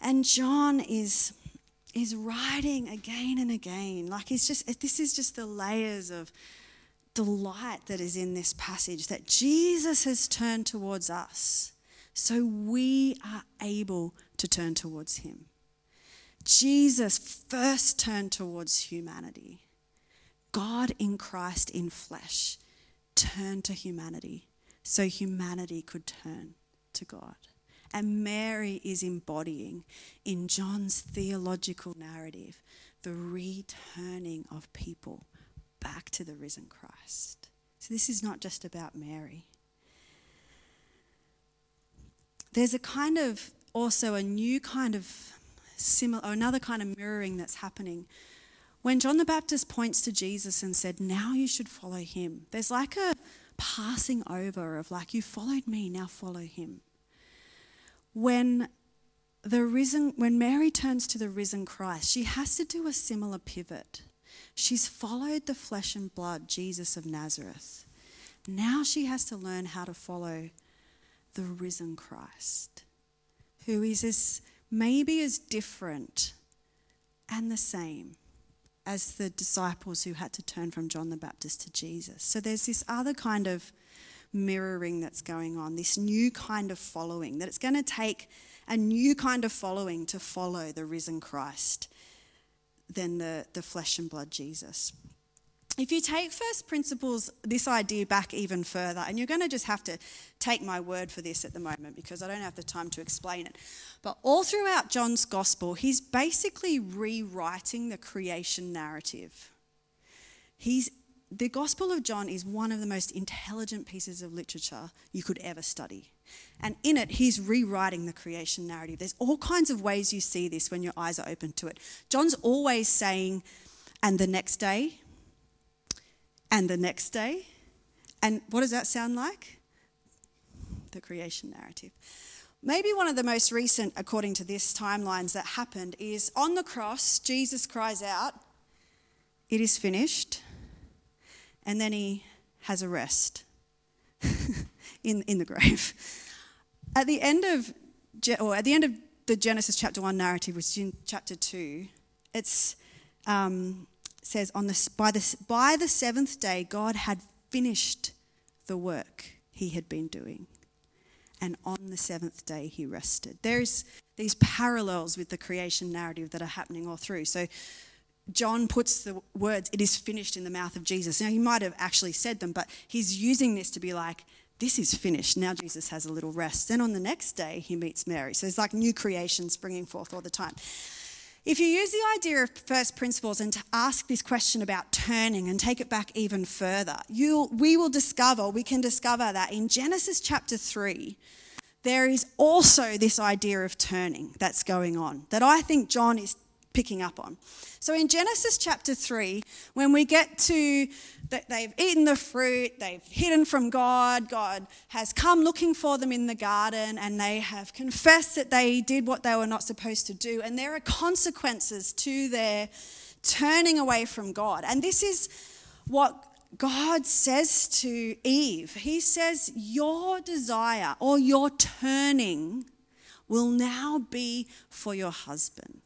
And 0.00 0.24
John 0.24 0.80
is, 0.80 1.32
is 1.94 2.16
writing 2.16 2.88
again 2.88 3.36
and 3.38 3.52
again. 3.52 4.08
Like 4.08 4.32
it's 4.32 4.48
just, 4.48 4.66
this 4.80 4.98
is 4.98 5.14
just 5.14 5.36
the 5.36 5.46
layers 5.46 6.10
of 6.10 6.32
delight 7.14 7.86
that 7.86 8.00
is 8.00 8.16
in 8.16 8.34
this 8.34 8.52
passage 8.54 9.06
that 9.06 9.28
Jesus 9.28 10.02
has 10.02 10.26
turned 10.26 10.66
towards 10.66 11.08
us. 11.08 11.70
So 12.14 12.44
we 12.44 13.14
are 13.24 13.44
able 13.62 14.16
to 14.38 14.48
turn 14.48 14.74
towards 14.74 15.18
him. 15.18 15.44
Jesus 16.42 17.16
first 17.16 18.00
turned 18.00 18.32
towards 18.32 18.80
humanity. 18.90 19.60
God 20.52 20.92
in 20.98 21.18
Christ 21.18 21.70
in 21.70 21.90
flesh 21.90 22.58
turned 23.14 23.64
to 23.64 23.72
humanity 23.72 24.48
so 24.82 25.06
humanity 25.06 25.82
could 25.82 26.06
turn 26.06 26.54
to 26.94 27.04
God. 27.04 27.36
And 27.92 28.22
Mary 28.22 28.80
is 28.84 29.02
embodying 29.02 29.84
in 30.24 30.48
John's 30.48 31.00
theological 31.00 31.96
narrative 31.98 32.62
the 33.02 33.12
returning 33.12 34.44
of 34.50 34.72
people 34.72 35.26
back 35.80 36.10
to 36.10 36.24
the 36.24 36.34
risen 36.34 36.66
Christ. 36.68 37.48
So 37.78 37.94
this 37.94 38.08
is 38.08 38.22
not 38.22 38.40
just 38.40 38.64
about 38.64 38.94
Mary. 38.94 39.46
There's 42.52 42.74
a 42.74 42.78
kind 42.78 43.16
of 43.16 43.50
also 43.72 44.14
a 44.14 44.22
new 44.22 44.60
kind 44.60 44.94
of 44.94 45.32
similar 45.76 46.22
another 46.24 46.58
kind 46.58 46.82
of 46.82 46.96
mirroring 46.96 47.36
that's 47.36 47.56
happening. 47.56 48.06
When 48.82 48.98
John 48.98 49.18
the 49.18 49.24
Baptist 49.24 49.68
points 49.68 50.00
to 50.02 50.12
Jesus 50.12 50.62
and 50.62 50.74
said, 50.74 51.00
Now 51.00 51.32
you 51.32 51.46
should 51.46 51.68
follow 51.68 51.98
him, 51.98 52.46
there's 52.50 52.70
like 52.70 52.96
a 52.96 53.14
passing 53.56 54.22
over 54.28 54.78
of 54.78 54.90
like, 54.90 55.12
You 55.12 55.22
followed 55.22 55.66
me, 55.66 55.90
now 55.90 56.06
follow 56.06 56.40
him. 56.40 56.80
When 58.14 58.68
the 59.42 59.64
risen 59.64 60.14
when 60.16 60.38
Mary 60.38 60.70
turns 60.70 61.06
to 61.08 61.18
the 61.18 61.28
risen 61.28 61.64
Christ, 61.64 62.10
she 62.10 62.24
has 62.24 62.56
to 62.56 62.64
do 62.64 62.86
a 62.86 62.92
similar 62.92 63.38
pivot. 63.38 64.02
She's 64.54 64.86
followed 64.88 65.46
the 65.46 65.54
flesh 65.54 65.94
and 65.94 66.14
blood 66.14 66.48
Jesus 66.48 66.96
of 66.96 67.06
Nazareth. 67.06 67.84
Now 68.46 68.82
she 68.82 69.06
has 69.06 69.24
to 69.26 69.36
learn 69.36 69.66
how 69.66 69.84
to 69.84 69.94
follow 69.94 70.50
the 71.34 71.42
risen 71.42 71.96
Christ, 71.96 72.84
who 73.66 73.82
is 73.82 74.02
as 74.02 74.42
maybe 74.70 75.20
as 75.22 75.38
different 75.38 76.34
and 77.28 77.50
the 77.50 77.56
same 77.56 78.14
as 78.90 79.12
the 79.12 79.30
disciples 79.30 80.02
who 80.02 80.14
had 80.14 80.32
to 80.32 80.42
turn 80.42 80.72
from 80.72 80.88
John 80.88 81.10
the 81.10 81.16
Baptist 81.16 81.60
to 81.60 81.70
Jesus. 81.70 82.24
So 82.24 82.40
there's 82.40 82.66
this 82.66 82.82
other 82.88 83.14
kind 83.14 83.46
of 83.46 83.70
mirroring 84.32 85.00
that's 85.00 85.22
going 85.22 85.56
on, 85.56 85.76
this 85.76 85.96
new 85.96 86.32
kind 86.32 86.72
of 86.72 86.78
following, 86.78 87.38
that 87.38 87.46
it's 87.46 87.56
going 87.56 87.76
to 87.76 87.84
take 87.84 88.28
a 88.66 88.76
new 88.76 89.14
kind 89.14 89.44
of 89.44 89.52
following 89.52 90.06
to 90.06 90.18
follow 90.18 90.72
the 90.72 90.84
risen 90.84 91.20
Christ 91.20 91.86
than 92.92 93.18
the, 93.18 93.46
the 93.52 93.62
flesh 93.62 93.96
and 94.00 94.10
blood 94.10 94.32
Jesus. 94.32 94.92
If 95.78 95.90
you 95.90 96.00
take 96.00 96.30
first 96.32 96.66
principles, 96.66 97.30
this 97.42 97.66
idea 97.66 98.04
back 98.04 98.34
even 98.34 98.64
further, 98.64 99.02
and 99.06 99.16
you're 99.16 99.26
going 99.26 99.40
to 99.40 99.48
just 99.48 99.64
have 99.64 99.82
to 99.84 99.98
take 100.38 100.62
my 100.62 100.78
word 100.78 101.10
for 101.10 101.22
this 101.22 101.44
at 101.44 101.54
the 101.54 101.60
moment 101.60 101.96
because 101.96 102.22
I 102.22 102.28
don't 102.28 102.42
have 102.42 102.56
the 102.56 102.62
time 102.62 102.90
to 102.90 103.00
explain 103.00 103.46
it. 103.46 103.56
But 104.02 104.18
all 104.22 104.42
throughout 104.44 104.90
John's 104.90 105.24
gospel, 105.24 105.74
he's 105.74 106.00
basically 106.00 106.78
rewriting 106.78 107.88
the 107.88 107.96
creation 107.96 108.72
narrative. 108.72 109.50
He's, 110.58 110.90
the 111.30 111.48
Gospel 111.48 111.90
of 111.92 112.02
John 112.02 112.28
is 112.28 112.44
one 112.44 112.72
of 112.72 112.80
the 112.80 112.86
most 112.86 113.12
intelligent 113.12 113.86
pieces 113.86 114.20
of 114.20 114.34
literature 114.34 114.90
you 115.12 115.22
could 115.22 115.38
ever 115.38 115.62
study. 115.62 116.10
And 116.60 116.76
in 116.82 116.98
it, 116.98 117.12
he's 117.12 117.40
rewriting 117.40 118.04
the 118.04 118.12
creation 118.12 118.66
narrative. 118.66 118.98
There's 118.98 119.14
all 119.18 119.38
kinds 119.38 119.70
of 119.70 119.80
ways 119.80 120.12
you 120.12 120.20
see 120.20 120.48
this 120.48 120.70
when 120.70 120.82
your 120.82 120.92
eyes 120.96 121.18
are 121.18 121.28
open 121.28 121.52
to 121.52 121.68
it. 121.68 121.78
John's 122.10 122.34
always 122.42 122.88
saying, 122.88 123.42
and 124.02 124.18
the 124.18 124.26
next 124.26 124.56
day, 124.56 125.00
and 126.50 126.68
the 126.68 126.76
next 126.76 127.10
day. 127.10 127.46
And 128.22 128.40
what 128.50 128.60
does 128.60 128.70
that 128.70 128.86
sound 128.86 129.16
like? 129.16 129.60
The 130.90 131.00
creation 131.00 131.50
narrative. 131.50 131.92
Maybe 132.62 132.92
one 132.92 133.08
of 133.08 133.16
the 133.16 133.22
most 133.22 133.52
recent, 133.52 133.94
according 133.96 134.34
to 134.34 134.44
this 134.44 134.74
timelines, 134.74 135.32
that 135.32 135.46
happened 135.46 135.96
is 135.98 136.30
on 136.36 136.54
the 136.54 136.62
cross, 136.62 137.18
Jesus 137.18 137.66
cries 137.66 138.02
out, 138.02 138.34
It 139.48 139.60
is 139.60 139.78
finished. 139.78 140.42
And 141.64 141.80
then 141.80 141.92
he 141.92 142.24
has 142.60 142.82
a 142.82 142.88
rest 142.88 143.44
in, 145.04 145.22
in 145.22 145.38
the 145.38 145.44
grave. 145.44 145.94
At 146.96 147.06
the 147.06 147.20
end 147.20 147.44
of, 147.44 147.72
or 148.40 148.54
at 148.56 148.64
the 148.64 148.72
end 148.72 148.84
of 148.84 148.92
the 149.26 149.36
Genesis 149.36 149.76
chapter 149.76 150.02
1 150.02 150.16
narrative, 150.16 150.56
which 150.56 150.66
is 150.66 150.78
in 150.78 150.96
chapter 151.06 151.36
2, 151.36 151.86
it's 152.34 152.76
um, 153.26 153.86
says, 154.22 154.50
on 154.54 154.66
the, 154.66 154.90
by, 154.96 155.10
the, 155.10 155.36
by 155.48 155.76
the 155.78 155.88
seventh 155.88 156.40
day, 156.40 156.66
God 156.68 156.96
had 156.96 157.20
finished 157.50 158.12
the 158.66 158.76
work 158.76 159.26
he 159.50 159.70
had 159.70 159.88
been 159.88 160.08
doing. 160.08 160.46
And 161.40 161.56
on 161.64 161.78
the 161.88 161.96
seventh 161.96 162.44
day, 162.44 162.66
he 162.66 162.84
rested. 162.84 163.38
There's 163.42 163.84
these 164.16 164.34
parallels 164.34 165.16
with 165.16 165.30
the 165.30 165.38
creation 165.38 165.90
narrative 165.90 166.30
that 166.30 166.42
are 166.42 166.46
happening 166.46 166.86
all 166.86 166.98
through. 166.98 167.24
So, 167.24 167.46
John 168.30 168.68
puts 168.68 169.02
the 169.02 169.20
words, 169.36 169.70
it 169.72 169.80
is 169.80 169.96
finished, 169.96 170.36
in 170.36 170.44
the 170.44 170.50
mouth 170.50 170.76
of 170.76 170.84
Jesus. 170.84 171.20
Now, 171.20 171.28
he 171.28 171.38
might 171.38 171.62
have 171.62 171.74
actually 171.78 172.12
said 172.12 172.38
them, 172.38 172.52
but 172.52 172.68
he's 172.86 173.20
using 173.20 173.54
this 173.54 173.70
to 173.70 173.80
be 173.80 173.92
like, 173.92 174.24
this 174.60 174.78
is 174.78 174.94
finished. 174.94 175.36
Now 175.36 175.54
Jesus 175.54 175.88
has 175.88 176.04
a 176.04 176.12
little 176.12 176.32
rest. 176.32 176.68
Then 176.68 176.80
on 176.80 176.92
the 176.92 177.00
next 177.00 177.32
day, 177.32 177.60
he 177.60 177.74
meets 177.74 178.06
Mary. 178.06 178.34
So 178.34 178.46
it's 178.46 178.58
like 178.58 178.74
new 178.74 178.92
creation 178.92 179.48
springing 179.48 179.86
forth 179.86 180.14
all 180.14 180.20
the 180.20 180.30
time. 180.30 180.54
If 181.46 181.58
you 181.58 181.66
use 181.66 181.90
the 181.90 182.04
idea 182.16 182.42
of 182.42 182.50
first 182.50 182.96
principles 182.96 183.40
and 183.40 183.50
to 183.54 183.62
ask 183.72 184.06
this 184.08 184.20
question 184.20 184.60
about 184.60 184.92
turning 184.92 185.48
and 185.48 185.58
take 185.58 185.80
it 185.80 185.88
back 185.88 186.10
even 186.14 186.44
further, 186.44 186.98
you 187.08 187.48
we 187.50 187.78
will 187.78 187.88
discover, 187.88 188.50
we 188.50 188.62
can 188.62 188.82
discover 188.82 189.32
that 189.32 189.50
in 189.50 189.66
Genesis 189.66 190.20
chapter 190.20 190.58
3, 190.58 191.16
there 191.82 192.06
is 192.06 192.26
also 192.36 192.98
this 192.98 193.18
idea 193.18 193.64
of 193.64 193.78
turning 193.78 194.34
that's 194.38 194.62
going 194.62 194.98
on 194.98 195.24
that 195.30 195.42
I 195.42 195.62
think 195.62 195.88
John 195.88 196.18
is 196.18 196.36
picking 196.72 197.02
up 197.02 197.18
on. 197.18 197.36
So 197.80 197.94
in 197.94 198.08
Genesis 198.08 198.58
chapter 198.58 198.94
3, 198.94 199.42
when 199.74 199.92
we 199.92 200.04
get 200.04 200.38
to 200.38 200.86
that 201.30 201.48
they've 201.48 201.72
eaten 201.78 202.04
the 202.04 202.16
fruit, 202.16 202.78
they've 202.78 203.02
hidden 203.04 203.44
from 203.44 203.70
God, 203.70 204.28
God 204.28 204.66
has 204.88 205.12
come 205.12 205.42
looking 205.42 205.74
for 205.74 205.98
them 205.98 206.12
in 206.12 206.26
the 206.26 206.34
garden, 206.34 206.98
and 206.98 207.20
they 207.20 207.40
have 207.40 207.72
confessed 207.72 208.34
that 208.36 208.50
they 208.50 208.80
did 208.80 209.06
what 209.06 209.22
they 209.22 209.36
were 209.36 209.46
not 209.46 209.62
supposed 209.62 210.06
to 210.08 210.14
do, 210.14 210.40
and 210.42 210.58
there 210.58 210.74
are 210.74 210.80
consequences 210.80 211.92
to 211.94 212.28
their 212.28 212.68
turning 213.22 213.78
away 213.78 214.04
from 214.04 214.32
God. 214.32 214.64
And 214.66 214.82
this 214.82 215.02
is 215.02 215.28
what 215.86 216.24
God 216.56 217.06
says 217.06 217.68
to 217.80 218.16
Eve. 218.24 218.74
He 218.74 219.00
says, 219.00 219.52
Your 219.54 220.20
desire 220.20 220.96
or 220.98 221.18
your 221.18 221.50
turning 221.50 222.64
will 223.28 223.48
now 223.48 224.00
be 224.10 224.48
for 224.68 224.94
your 224.94 225.12
husband. 225.12 225.79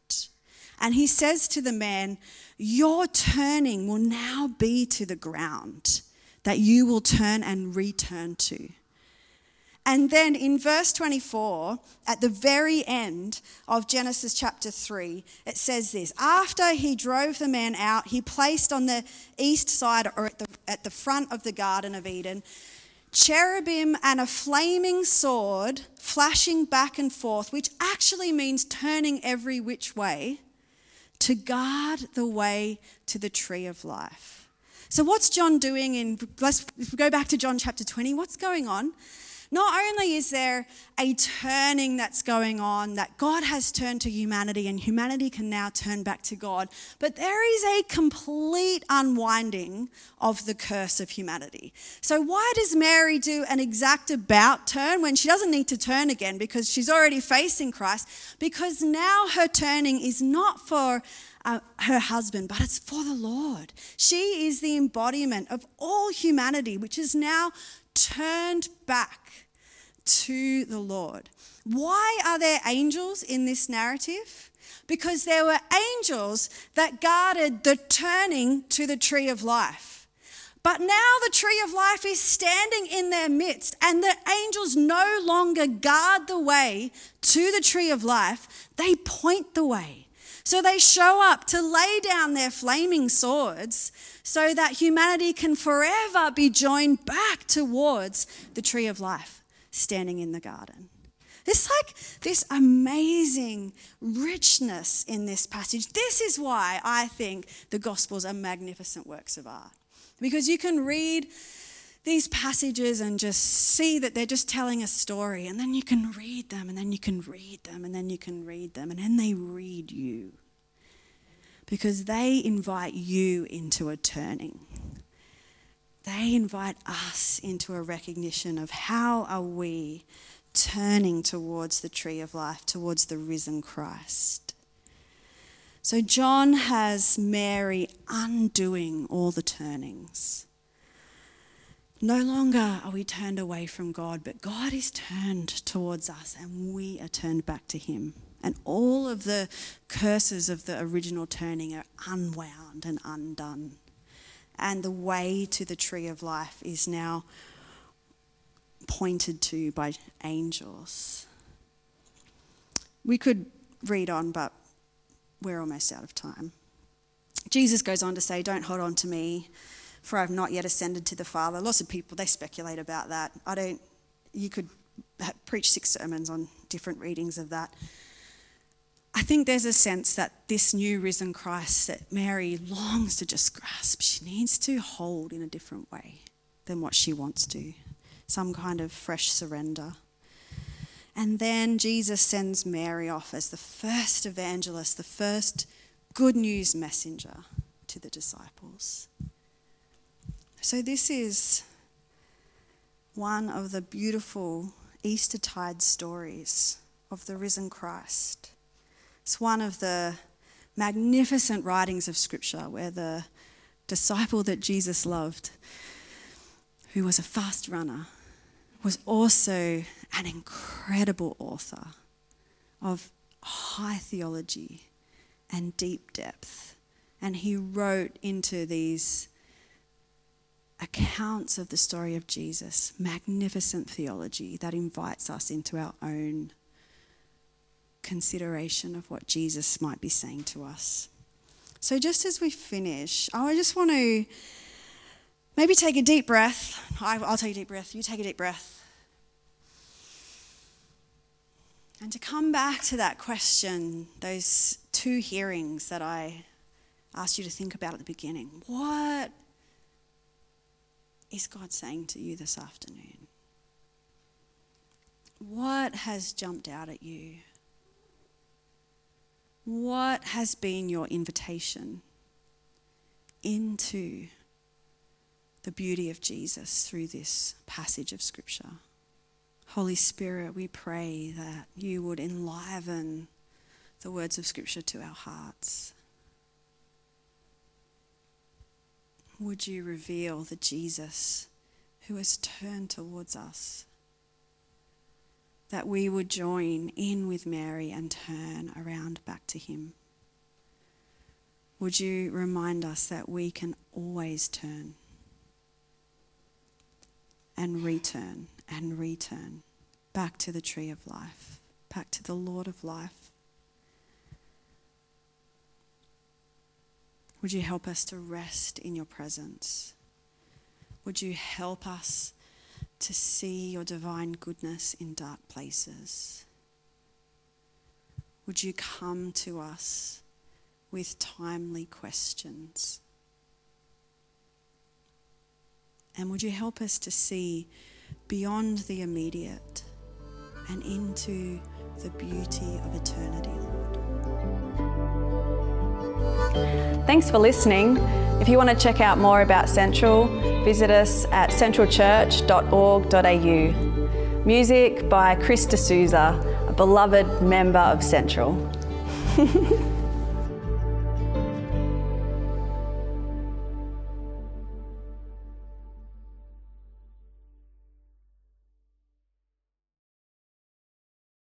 And 0.79 0.93
he 0.93 1.07
says 1.07 1.47
to 1.49 1.61
the 1.61 1.73
man, 1.73 2.17
Your 2.57 3.07
turning 3.07 3.87
will 3.87 3.99
now 3.99 4.49
be 4.57 4.85
to 4.87 5.05
the 5.05 5.15
ground 5.15 6.01
that 6.43 6.59
you 6.59 6.85
will 6.85 7.01
turn 7.01 7.43
and 7.43 7.75
return 7.75 8.35
to. 8.35 8.69
And 9.87 10.09
then 10.09 10.33
in 10.33 10.57
verse 10.57 10.91
24, 10.93 11.77
at 12.07 12.19
the 12.19 12.29
very 12.29 12.83
end 12.87 13.41
of 13.67 13.87
Genesis 13.87 14.33
chapter 14.33 14.71
3, 14.71 15.23
it 15.45 15.57
says 15.57 15.91
this 15.91 16.11
After 16.19 16.73
he 16.73 16.95
drove 16.95 17.37
the 17.37 17.47
man 17.47 17.75
out, 17.75 18.07
he 18.07 18.21
placed 18.21 18.73
on 18.73 18.87
the 18.87 19.03
east 19.37 19.69
side 19.69 20.07
or 20.17 20.25
at 20.25 20.39
the, 20.39 20.47
at 20.67 20.83
the 20.83 20.89
front 20.89 21.31
of 21.31 21.43
the 21.43 21.51
Garden 21.51 21.93
of 21.93 22.07
Eden 22.07 22.41
cherubim 23.15 23.95
and 24.03 24.19
a 24.19 24.27
flaming 24.27 25.05
sword 25.05 25.81
flashing 25.97 26.65
back 26.65 26.99
and 26.99 27.11
forth, 27.11 27.51
which 27.51 27.69
actually 27.79 28.31
means 28.31 28.65
turning 28.65 29.23
every 29.23 29.59
which 29.59 29.95
way, 29.95 30.41
to 31.25 31.33
guard 31.33 32.01
the 32.13 32.25
way 32.25 32.79
to 33.07 33.17
the 33.17 33.31
tree 33.31 33.65
of 33.65 33.83
life. 33.83 34.47
So, 34.89 35.03
what's 35.03 35.27
John 35.27 35.57
doing 35.57 35.95
in, 35.95 36.19
let's 36.39 36.67
if 36.77 36.91
we 36.91 36.97
go 36.97 37.09
back 37.09 37.27
to 37.29 37.37
John 37.37 37.57
chapter 37.57 37.83
20, 37.83 38.13
what's 38.13 38.37
going 38.37 38.67
on? 38.67 38.93
Not 39.51 39.73
only 39.79 40.15
is 40.15 40.29
there 40.29 40.67
a 40.99 41.13
turning 41.13 41.97
that's 41.97 42.21
going 42.21 42.59
on, 42.59 42.95
that 42.95 43.17
God 43.17 43.43
has 43.43 43.71
turned 43.71 44.01
to 44.01 44.09
humanity 44.09 44.67
and 44.67 44.79
humanity 44.79 45.29
can 45.29 45.49
now 45.49 45.69
turn 45.69 46.03
back 46.03 46.21
to 46.23 46.35
God, 46.35 46.69
but 46.99 47.15
there 47.15 47.55
is 47.55 47.79
a 47.79 47.83
complete 47.83 48.83
unwinding 48.89 49.89
of 50.19 50.45
the 50.45 50.55
curse 50.55 50.99
of 50.99 51.11
humanity. 51.11 51.73
So, 52.01 52.21
why 52.21 52.51
does 52.55 52.75
Mary 52.75 53.19
do 53.19 53.45
an 53.49 53.59
exact 53.59 54.09
about 54.11 54.67
turn 54.67 55.01
when 55.01 55.15
she 55.15 55.27
doesn't 55.27 55.51
need 55.51 55.67
to 55.69 55.77
turn 55.77 56.09
again 56.09 56.37
because 56.37 56.69
she's 56.69 56.89
already 56.89 57.19
facing 57.19 57.71
Christ? 57.71 58.07
Because 58.39 58.81
now 58.81 59.25
her 59.35 59.47
turning 59.47 59.99
is 59.99 60.21
not 60.21 60.67
for 60.67 61.03
uh, 61.45 61.59
her 61.79 61.99
husband, 61.99 62.49
but 62.49 62.59
it's 62.59 62.79
for 62.79 63.03
the 63.03 63.13
Lord. 63.13 63.71
She 63.97 64.47
is 64.47 64.61
the 64.61 64.75
embodiment 64.75 65.51
of 65.51 65.65
all 65.77 66.11
humanity, 66.11 66.77
which 66.77 66.97
is 66.97 67.13
now 67.13 67.51
turned 67.95 68.69
back 68.85 69.47
to 70.05 70.65
the 70.65 70.79
Lord. 70.79 71.29
Why 71.63 72.19
are 72.23 72.37
there 72.37 72.59
angels 72.65 73.23
in 73.23 73.45
this 73.45 73.67
narrative? 73.67 74.51
Because 74.85 75.25
there 75.25 75.45
were 75.45 75.59
angels 75.97 76.49
that 76.75 77.01
guarded 77.01 77.63
the 77.63 77.75
turning 77.75 78.63
to 78.69 78.85
the 78.85 78.97
tree 78.97 79.29
of 79.29 79.41
life. 79.41 80.05
But 80.61 80.79
now 80.79 81.11
the 81.23 81.31
tree 81.31 81.61
of 81.63 81.73
life 81.73 82.05
is 82.05 82.19
standing 82.19 82.87
in 82.87 83.11
their 83.11 83.29
midst, 83.29 83.75
and 83.81 84.01
the 84.01 84.15
angels 84.43 84.75
no 84.75 85.19
longer 85.23 85.67
guard 85.67 86.27
the 86.27 86.39
way 86.39 86.91
to 87.21 87.51
the 87.51 87.61
tree 87.61 87.91
of 87.91 88.03
life, 88.03 88.67
they 88.75 88.95
point 88.95 89.53
the 89.53 89.65
way. 89.65 90.07
So 90.43 90.61
they 90.61 90.77
show 90.79 91.21
up 91.23 91.45
to 91.45 91.61
lay 91.61 91.99
down 92.01 92.33
their 92.33 92.51
flaming 92.51 93.09
swords 93.09 93.91
so 94.25 94.55
that 94.55 94.71
humanity 94.81 95.31
can 95.33 95.55
forever 95.55 96.31
be 96.31 96.49
joined 96.49 97.05
back 97.05 97.45
towards 97.45 98.25
the 98.55 98.61
tree 98.61 98.87
of 98.87 98.99
life 98.99 99.43
standing 99.69 100.17
in 100.17 100.31
the 100.31 100.39
garden. 100.39 100.89
It's 101.45 101.69
like 101.69 101.95
this 102.21 102.43
amazing 102.49 103.73
richness 104.01 105.03
in 105.03 105.27
this 105.27 105.45
passage. 105.45 105.89
This 105.93 106.21
is 106.21 106.39
why 106.39 106.81
I 106.83 107.07
think 107.07 107.47
the 107.69 107.77
Gospels 107.77 108.25
are 108.25 108.33
magnificent 108.33 109.05
works 109.05 109.37
of 109.37 109.45
art. 109.45 109.71
Because 110.19 110.49
you 110.49 110.57
can 110.57 110.83
read 110.83 111.27
these 112.03 112.27
passages 112.29 113.01
and 113.01 113.19
just 113.19 113.43
see 113.43 113.99
that 113.99 114.15
they're 114.15 114.25
just 114.25 114.49
telling 114.49 114.81
a 114.81 114.87
story, 114.87 115.45
and 115.45 115.59
then 115.59 115.75
you 115.75 115.83
can 115.83 116.11
read 116.13 116.49
them, 116.49 116.67
and 116.67 116.75
then 116.75 116.91
you 116.91 116.99
can 116.99 117.21
read 117.21 117.63
them, 117.63 117.85
and 117.85 117.93
then 117.93 118.09
you 118.09 118.17
can 118.17 118.43
read 118.43 118.73
them, 118.73 118.89
and 118.89 118.99
then 118.99 119.17
they 119.17 119.35
read 119.35 119.91
you. 119.91 120.33
Because 121.65 122.05
they 122.05 122.41
invite 122.43 122.93
you 122.93 123.45
into 123.49 123.89
a 123.89 123.97
turning 123.97 124.59
they 126.05 126.35
invite 126.35 126.77
us 126.85 127.39
into 127.43 127.73
a 127.73 127.81
recognition 127.81 128.57
of 128.57 128.69
how 128.69 129.23
are 129.23 129.41
we 129.41 130.05
turning 130.53 131.23
towards 131.23 131.81
the 131.81 131.89
tree 131.89 132.21
of 132.21 132.35
life, 132.35 132.65
towards 132.65 133.05
the 133.05 133.17
risen 133.17 133.61
Christ. 133.61 134.53
So 135.81 136.01
John 136.01 136.53
has 136.53 137.17
Mary 137.17 137.89
undoing 138.07 139.07
all 139.09 139.31
the 139.31 139.41
turnings. 139.41 140.45
No 142.01 142.21
longer 142.21 142.81
are 142.83 142.91
we 142.91 143.03
turned 143.03 143.39
away 143.39 143.65
from 143.65 143.91
God, 143.91 144.23
but 144.23 144.41
God 144.41 144.73
is 144.73 144.91
turned 144.91 145.47
towards 145.65 146.09
us 146.09 146.35
and 146.39 146.73
we 146.73 146.99
are 147.01 147.07
turned 147.07 147.45
back 147.45 147.67
to 147.69 147.77
Him. 147.79 148.13
And 148.45 148.55
all 148.63 149.09
of 149.09 149.25
the 149.25 149.49
curses 149.89 150.49
of 150.49 150.65
the 150.65 150.79
original 150.79 151.27
turning 151.27 151.75
are 151.75 151.83
unwound 152.07 152.85
and 152.85 152.99
undone 153.03 153.77
and 154.57 154.83
the 154.83 154.91
way 154.91 155.45
to 155.51 155.65
the 155.65 155.75
tree 155.75 156.07
of 156.07 156.23
life 156.23 156.61
is 156.63 156.87
now 156.87 157.23
pointed 158.87 159.41
to 159.41 159.71
by 159.71 159.93
angels. 160.23 161.25
We 163.03 163.17
could 163.17 163.45
read 163.85 164.09
on, 164.09 164.31
but 164.31 164.51
we're 165.41 165.59
almost 165.59 165.91
out 165.91 166.03
of 166.03 166.15
time. 166.15 166.51
Jesus 167.49 167.81
goes 167.81 168.01
on 168.01 168.15
to 168.15 168.21
say, 168.21 168.41
Don't 168.41 168.63
hold 168.63 168.79
on 168.79 168.95
to 168.95 169.07
me, 169.07 169.49
for 170.01 170.17
I've 170.19 170.29
not 170.29 170.51
yet 170.51 170.65
ascended 170.65 171.05
to 171.07 171.15
the 171.15 171.25
Father. 171.25 171.61
Lots 171.61 171.81
of 171.81 171.89
people, 171.89 172.15
they 172.15 172.25
speculate 172.25 172.79
about 172.79 173.09
that. 173.09 173.31
I 173.45 173.55
don't, 173.55 173.81
you 174.33 174.49
could 174.49 174.69
preach 175.45 175.71
six 175.71 175.91
sermons 175.91 176.29
on 176.29 176.47
different 176.69 176.99
readings 176.99 177.37
of 177.37 177.49
that. 177.49 177.73
I 179.17 179.21
think 179.21 179.47
there's 179.47 179.63
a 179.63 179.71
sense 179.71 180.13
that 180.15 180.49
this 180.49 180.73
new 180.73 180.99
risen 180.99 181.31
Christ 181.31 181.87
that 181.87 182.11
Mary 182.11 182.57
longs 182.57 183.15
to 183.15 183.25
just 183.25 183.57
grasp, 183.57 184.01
she 184.01 184.25
needs 184.25 184.57
to 184.59 184.79
hold 184.79 185.31
in 185.31 185.41
a 185.41 185.47
different 185.47 185.89
way 185.89 186.19
than 186.65 186.81
what 186.81 186.93
she 186.93 187.13
wants 187.13 187.47
to, 187.47 187.73
some 188.27 188.53
kind 188.53 188.81
of 188.81 188.91
fresh 188.91 189.31
surrender. 189.31 189.93
And 191.15 191.39
then 191.39 191.77
Jesus 191.77 192.19
sends 192.19 192.65
Mary 192.65 193.07
off 193.07 193.33
as 193.33 193.49
the 193.49 193.57
first 193.57 194.25
evangelist, 194.25 194.97
the 194.97 195.03
first 195.03 195.65
good 196.13 196.35
news 196.35 196.75
messenger 196.75 197.45
to 197.87 197.99
the 197.99 198.09
disciples. 198.09 199.07
So, 200.59 200.81
this 200.81 201.09
is 201.09 201.63
one 203.13 203.49
of 203.49 203.71
the 203.71 203.81
beautiful 203.81 204.73
Eastertide 205.03 205.81
stories 205.81 206.79
of 207.09 207.27
the 207.27 207.37
risen 207.37 207.69
Christ. 207.69 208.51
It's 209.25 209.41
one 209.41 209.59
of 209.59 209.79
the 209.79 210.17
magnificent 210.77 211.65
writings 211.65 212.07
of 212.07 212.15
Scripture 212.15 212.69
where 212.69 212.91
the 212.91 213.25
disciple 213.87 214.43
that 214.43 214.59
Jesus 214.59 215.03
loved, 215.03 215.49
who 216.93 217.03
was 217.03 217.17
a 217.17 217.23
fast 217.23 217.67
runner, 217.67 218.05
was 218.83 218.99
also 219.07 219.83
an 220.15 220.27
incredible 220.27 221.35
author 221.39 221.87
of 222.83 223.09
high 223.41 223.97
theology 223.97 224.83
and 225.51 225.75
deep 225.75 226.13
depth. 226.13 226.75
And 227.19 227.37
he 227.37 227.55
wrote 227.55 228.19
into 228.21 228.67
these 228.67 229.27
accounts 230.79 231.57
of 231.57 231.69
the 231.69 231.77
story 231.77 232.15
of 232.15 232.27
Jesus 232.27 232.93
magnificent 232.99 233.89
theology 233.89 234.55
that 234.57 234.75
invites 234.75 235.31
us 235.31 235.49
into 235.49 235.79
our 235.79 235.95
own 235.99 236.51
consideration 238.05 238.95
of 238.95 239.09
what 239.09 239.27
Jesus 239.27 239.81
might 239.81 239.99
be 239.99 240.09
saying 240.09 240.43
to 240.45 240.63
us. 240.63 241.09
So, 241.79 241.99
just 241.99 242.23
as 242.25 242.39
we 242.39 242.49
finish, 242.49 243.29
oh, 243.33 243.47
I 243.47 243.55
just 243.55 243.75
want 243.75 243.91
to 243.91 244.25
maybe 245.57 245.75
take 245.75 245.97
a 245.97 246.01
deep 246.01 246.27
breath. 246.27 246.81
I'll 247.01 247.37
take 247.37 247.51
a 247.51 247.55
deep 247.55 247.67
breath. 247.67 247.93
You 247.93 248.01
take 248.01 248.19
a 248.19 248.23
deep 248.23 248.37
breath. 248.37 248.83
And 252.01 252.11
to 252.11 252.19
come 252.19 252.51
back 252.51 252.81
to 252.83 252.97
that 252.97 253.17
question, 253.17 254.07
those 254.19 254.77
two 254.91 255.19
hearings 255.19 255.89
that 255.89 256.01
I 256.01 256.45
asked 257.15 257.37
you 257.37 257.43
to 257.43 257.49
think 257.49 257.73
about 257.73 257.93
at 257.93 257.99
the 257.99 258.05
beginning. 258.05 258.63
What 258.67 259.31
is 261.31 261.47
God 261.47 261.71
saying 261.71 262.05
to 262.07 262.19
you 262.19 262.35
this 262.35 262.57
afternoon? 262.57 263.27
What 265.39 265.95
has 265.95 266.33
jumped 266.33 266.67
out 266.67 266.89
at 266.89 267.01
you? 267.01 267.35
What 269.65 270.23
has 270.25 270.53
been 270.53 270.89
your 270.89 271.07
invitation 271.07 272.03
into 273.41 274.27
the 275.63 275.71
beauty 275.71 276.11
of 276.11 276.21
Jesus 276.21 276.87
through 276.87 277.07
this 277.07 277.55
passage 277.65 278.13
of 278.13 278.21
Scripture? 278.21 278.69
Holy 279.69 279.95
Spirit, 279.95 280.53
we 280.53 280.67
pray 280.67 281.33
that 281.35 281.65
you 281.75 282.03
would 282.03 282.19
enliven 282.19 283.27
the 284.01 284.11
words 284.11 284.37
of 284.37 284.45
Scripture 284.45 284.83
to 284.83 285.01
our 285.01 285.15
hearts. 285.15 285.93
Would 289.39 289.65
you 289.65 289.83
reveal 289.83 290.41
the 290.41 290.57
Jesus 290.57 291.47
who 292.07 292.17
has 292.17 292.37
turned 292.37 292.91
towards 292.91 293.35
us? 293.35 293.85
That 295.69 295.87
we 295.87 296.07
would 296.09 296.29
join 296.29 296.89
in 296.89 297.27
with 297.27 297.45
Mary 297.45 297.91
and 297.91 298.11
turn 298.11 298.71
around 298.77 299.23
back 299.25 299.45
to 299.47 299.59
Him. 299.59 299.93
Would 301.79 301.99
you 301.99 302.31
remind 302.31 302.85
us 302.85 303.07
that 303.07 303.27
we 303.27 303.51
can 303.51 303.75
always 303.91 304.47
turn 304.47 304.95
and 307.57 307.83
return 307.83 308.47
and 308.69 308.97
return 308.97 309.63
back 310.13 310.37
to 310.37 310.51
the 310.51 310.61
tree 310.61 310.89
of 310.89 311.05
life, 311.05 311.59
back 311.93 312.11
to 312.11 312.23
the 312.23 312.33
Lord 312.33 312.67
of 312.67 312.83
life? 312.83 313.31
Would 317.41 317.53
you 317.53 317.61
help 317.61 317.87
us 317.87 318.05
to 318.05 318.17
rest 318.17 318.79
in 318.79 318.95
your 318.95 319.05
presence? 319.05 319.93
Would 321.03 321.21
you 321.21 321.33
help 321.33 321.85
us 321.85 322.33
to 322.99 323.13
see 323.13 323.71
your 323.71 323.83
divine 323.83 324.33
goodness 324.33 324.95
in 324.99 325.13
dark 325.13 325.39
places? 325.47 326.45
Would 328.45 328.63
you 328.63 328.73
come 328.73 329.31
to 329.33 329.59
us 329.59 330.21
with 330.91 331.17
timely 331.19 331.85
questions? 331.85 333.01
And 336.17 336.29
would 336.29 336.43
you 336.43 336.51
help 336.51 336.81
us 336.81 336.97
to 336.99 337.11
see 337.11 337.67
beyond 338.27 338.79
the 338.79 339.01
immediate 339.01 339.83
and 340.69 340.81
into 340.83 341.59
the 342.01 342.09
beauty 342.11 342.79
of 342.83 342.95
eternity? 342.95 343.74
Thanks 347.05 347.29
for 347.29 347.37
listening. 347.37 347.97
If 348.41 348.49
you 348.49 348.57
want 348.57 348.69
to 348.69 348.75
check 348.75 348.99
out 349.01 349.17
more 349.17 349.41
about 349.41 349.69
Central, 349.69 350.27
visit 350.63 350.91
us 350.91 351.25
at 351.31 351.51
centralchurch.org.au. 351.51 354.45
Music 354.45 355.09
by 355.09 355.35
Chris 355.35 355.65
D'Souza, 355.65 356.65
a 356.67 356.73
beloved 356.73 357.41
member 357.41 357.79
of 357.79 358.03
Central. 358.03 358.55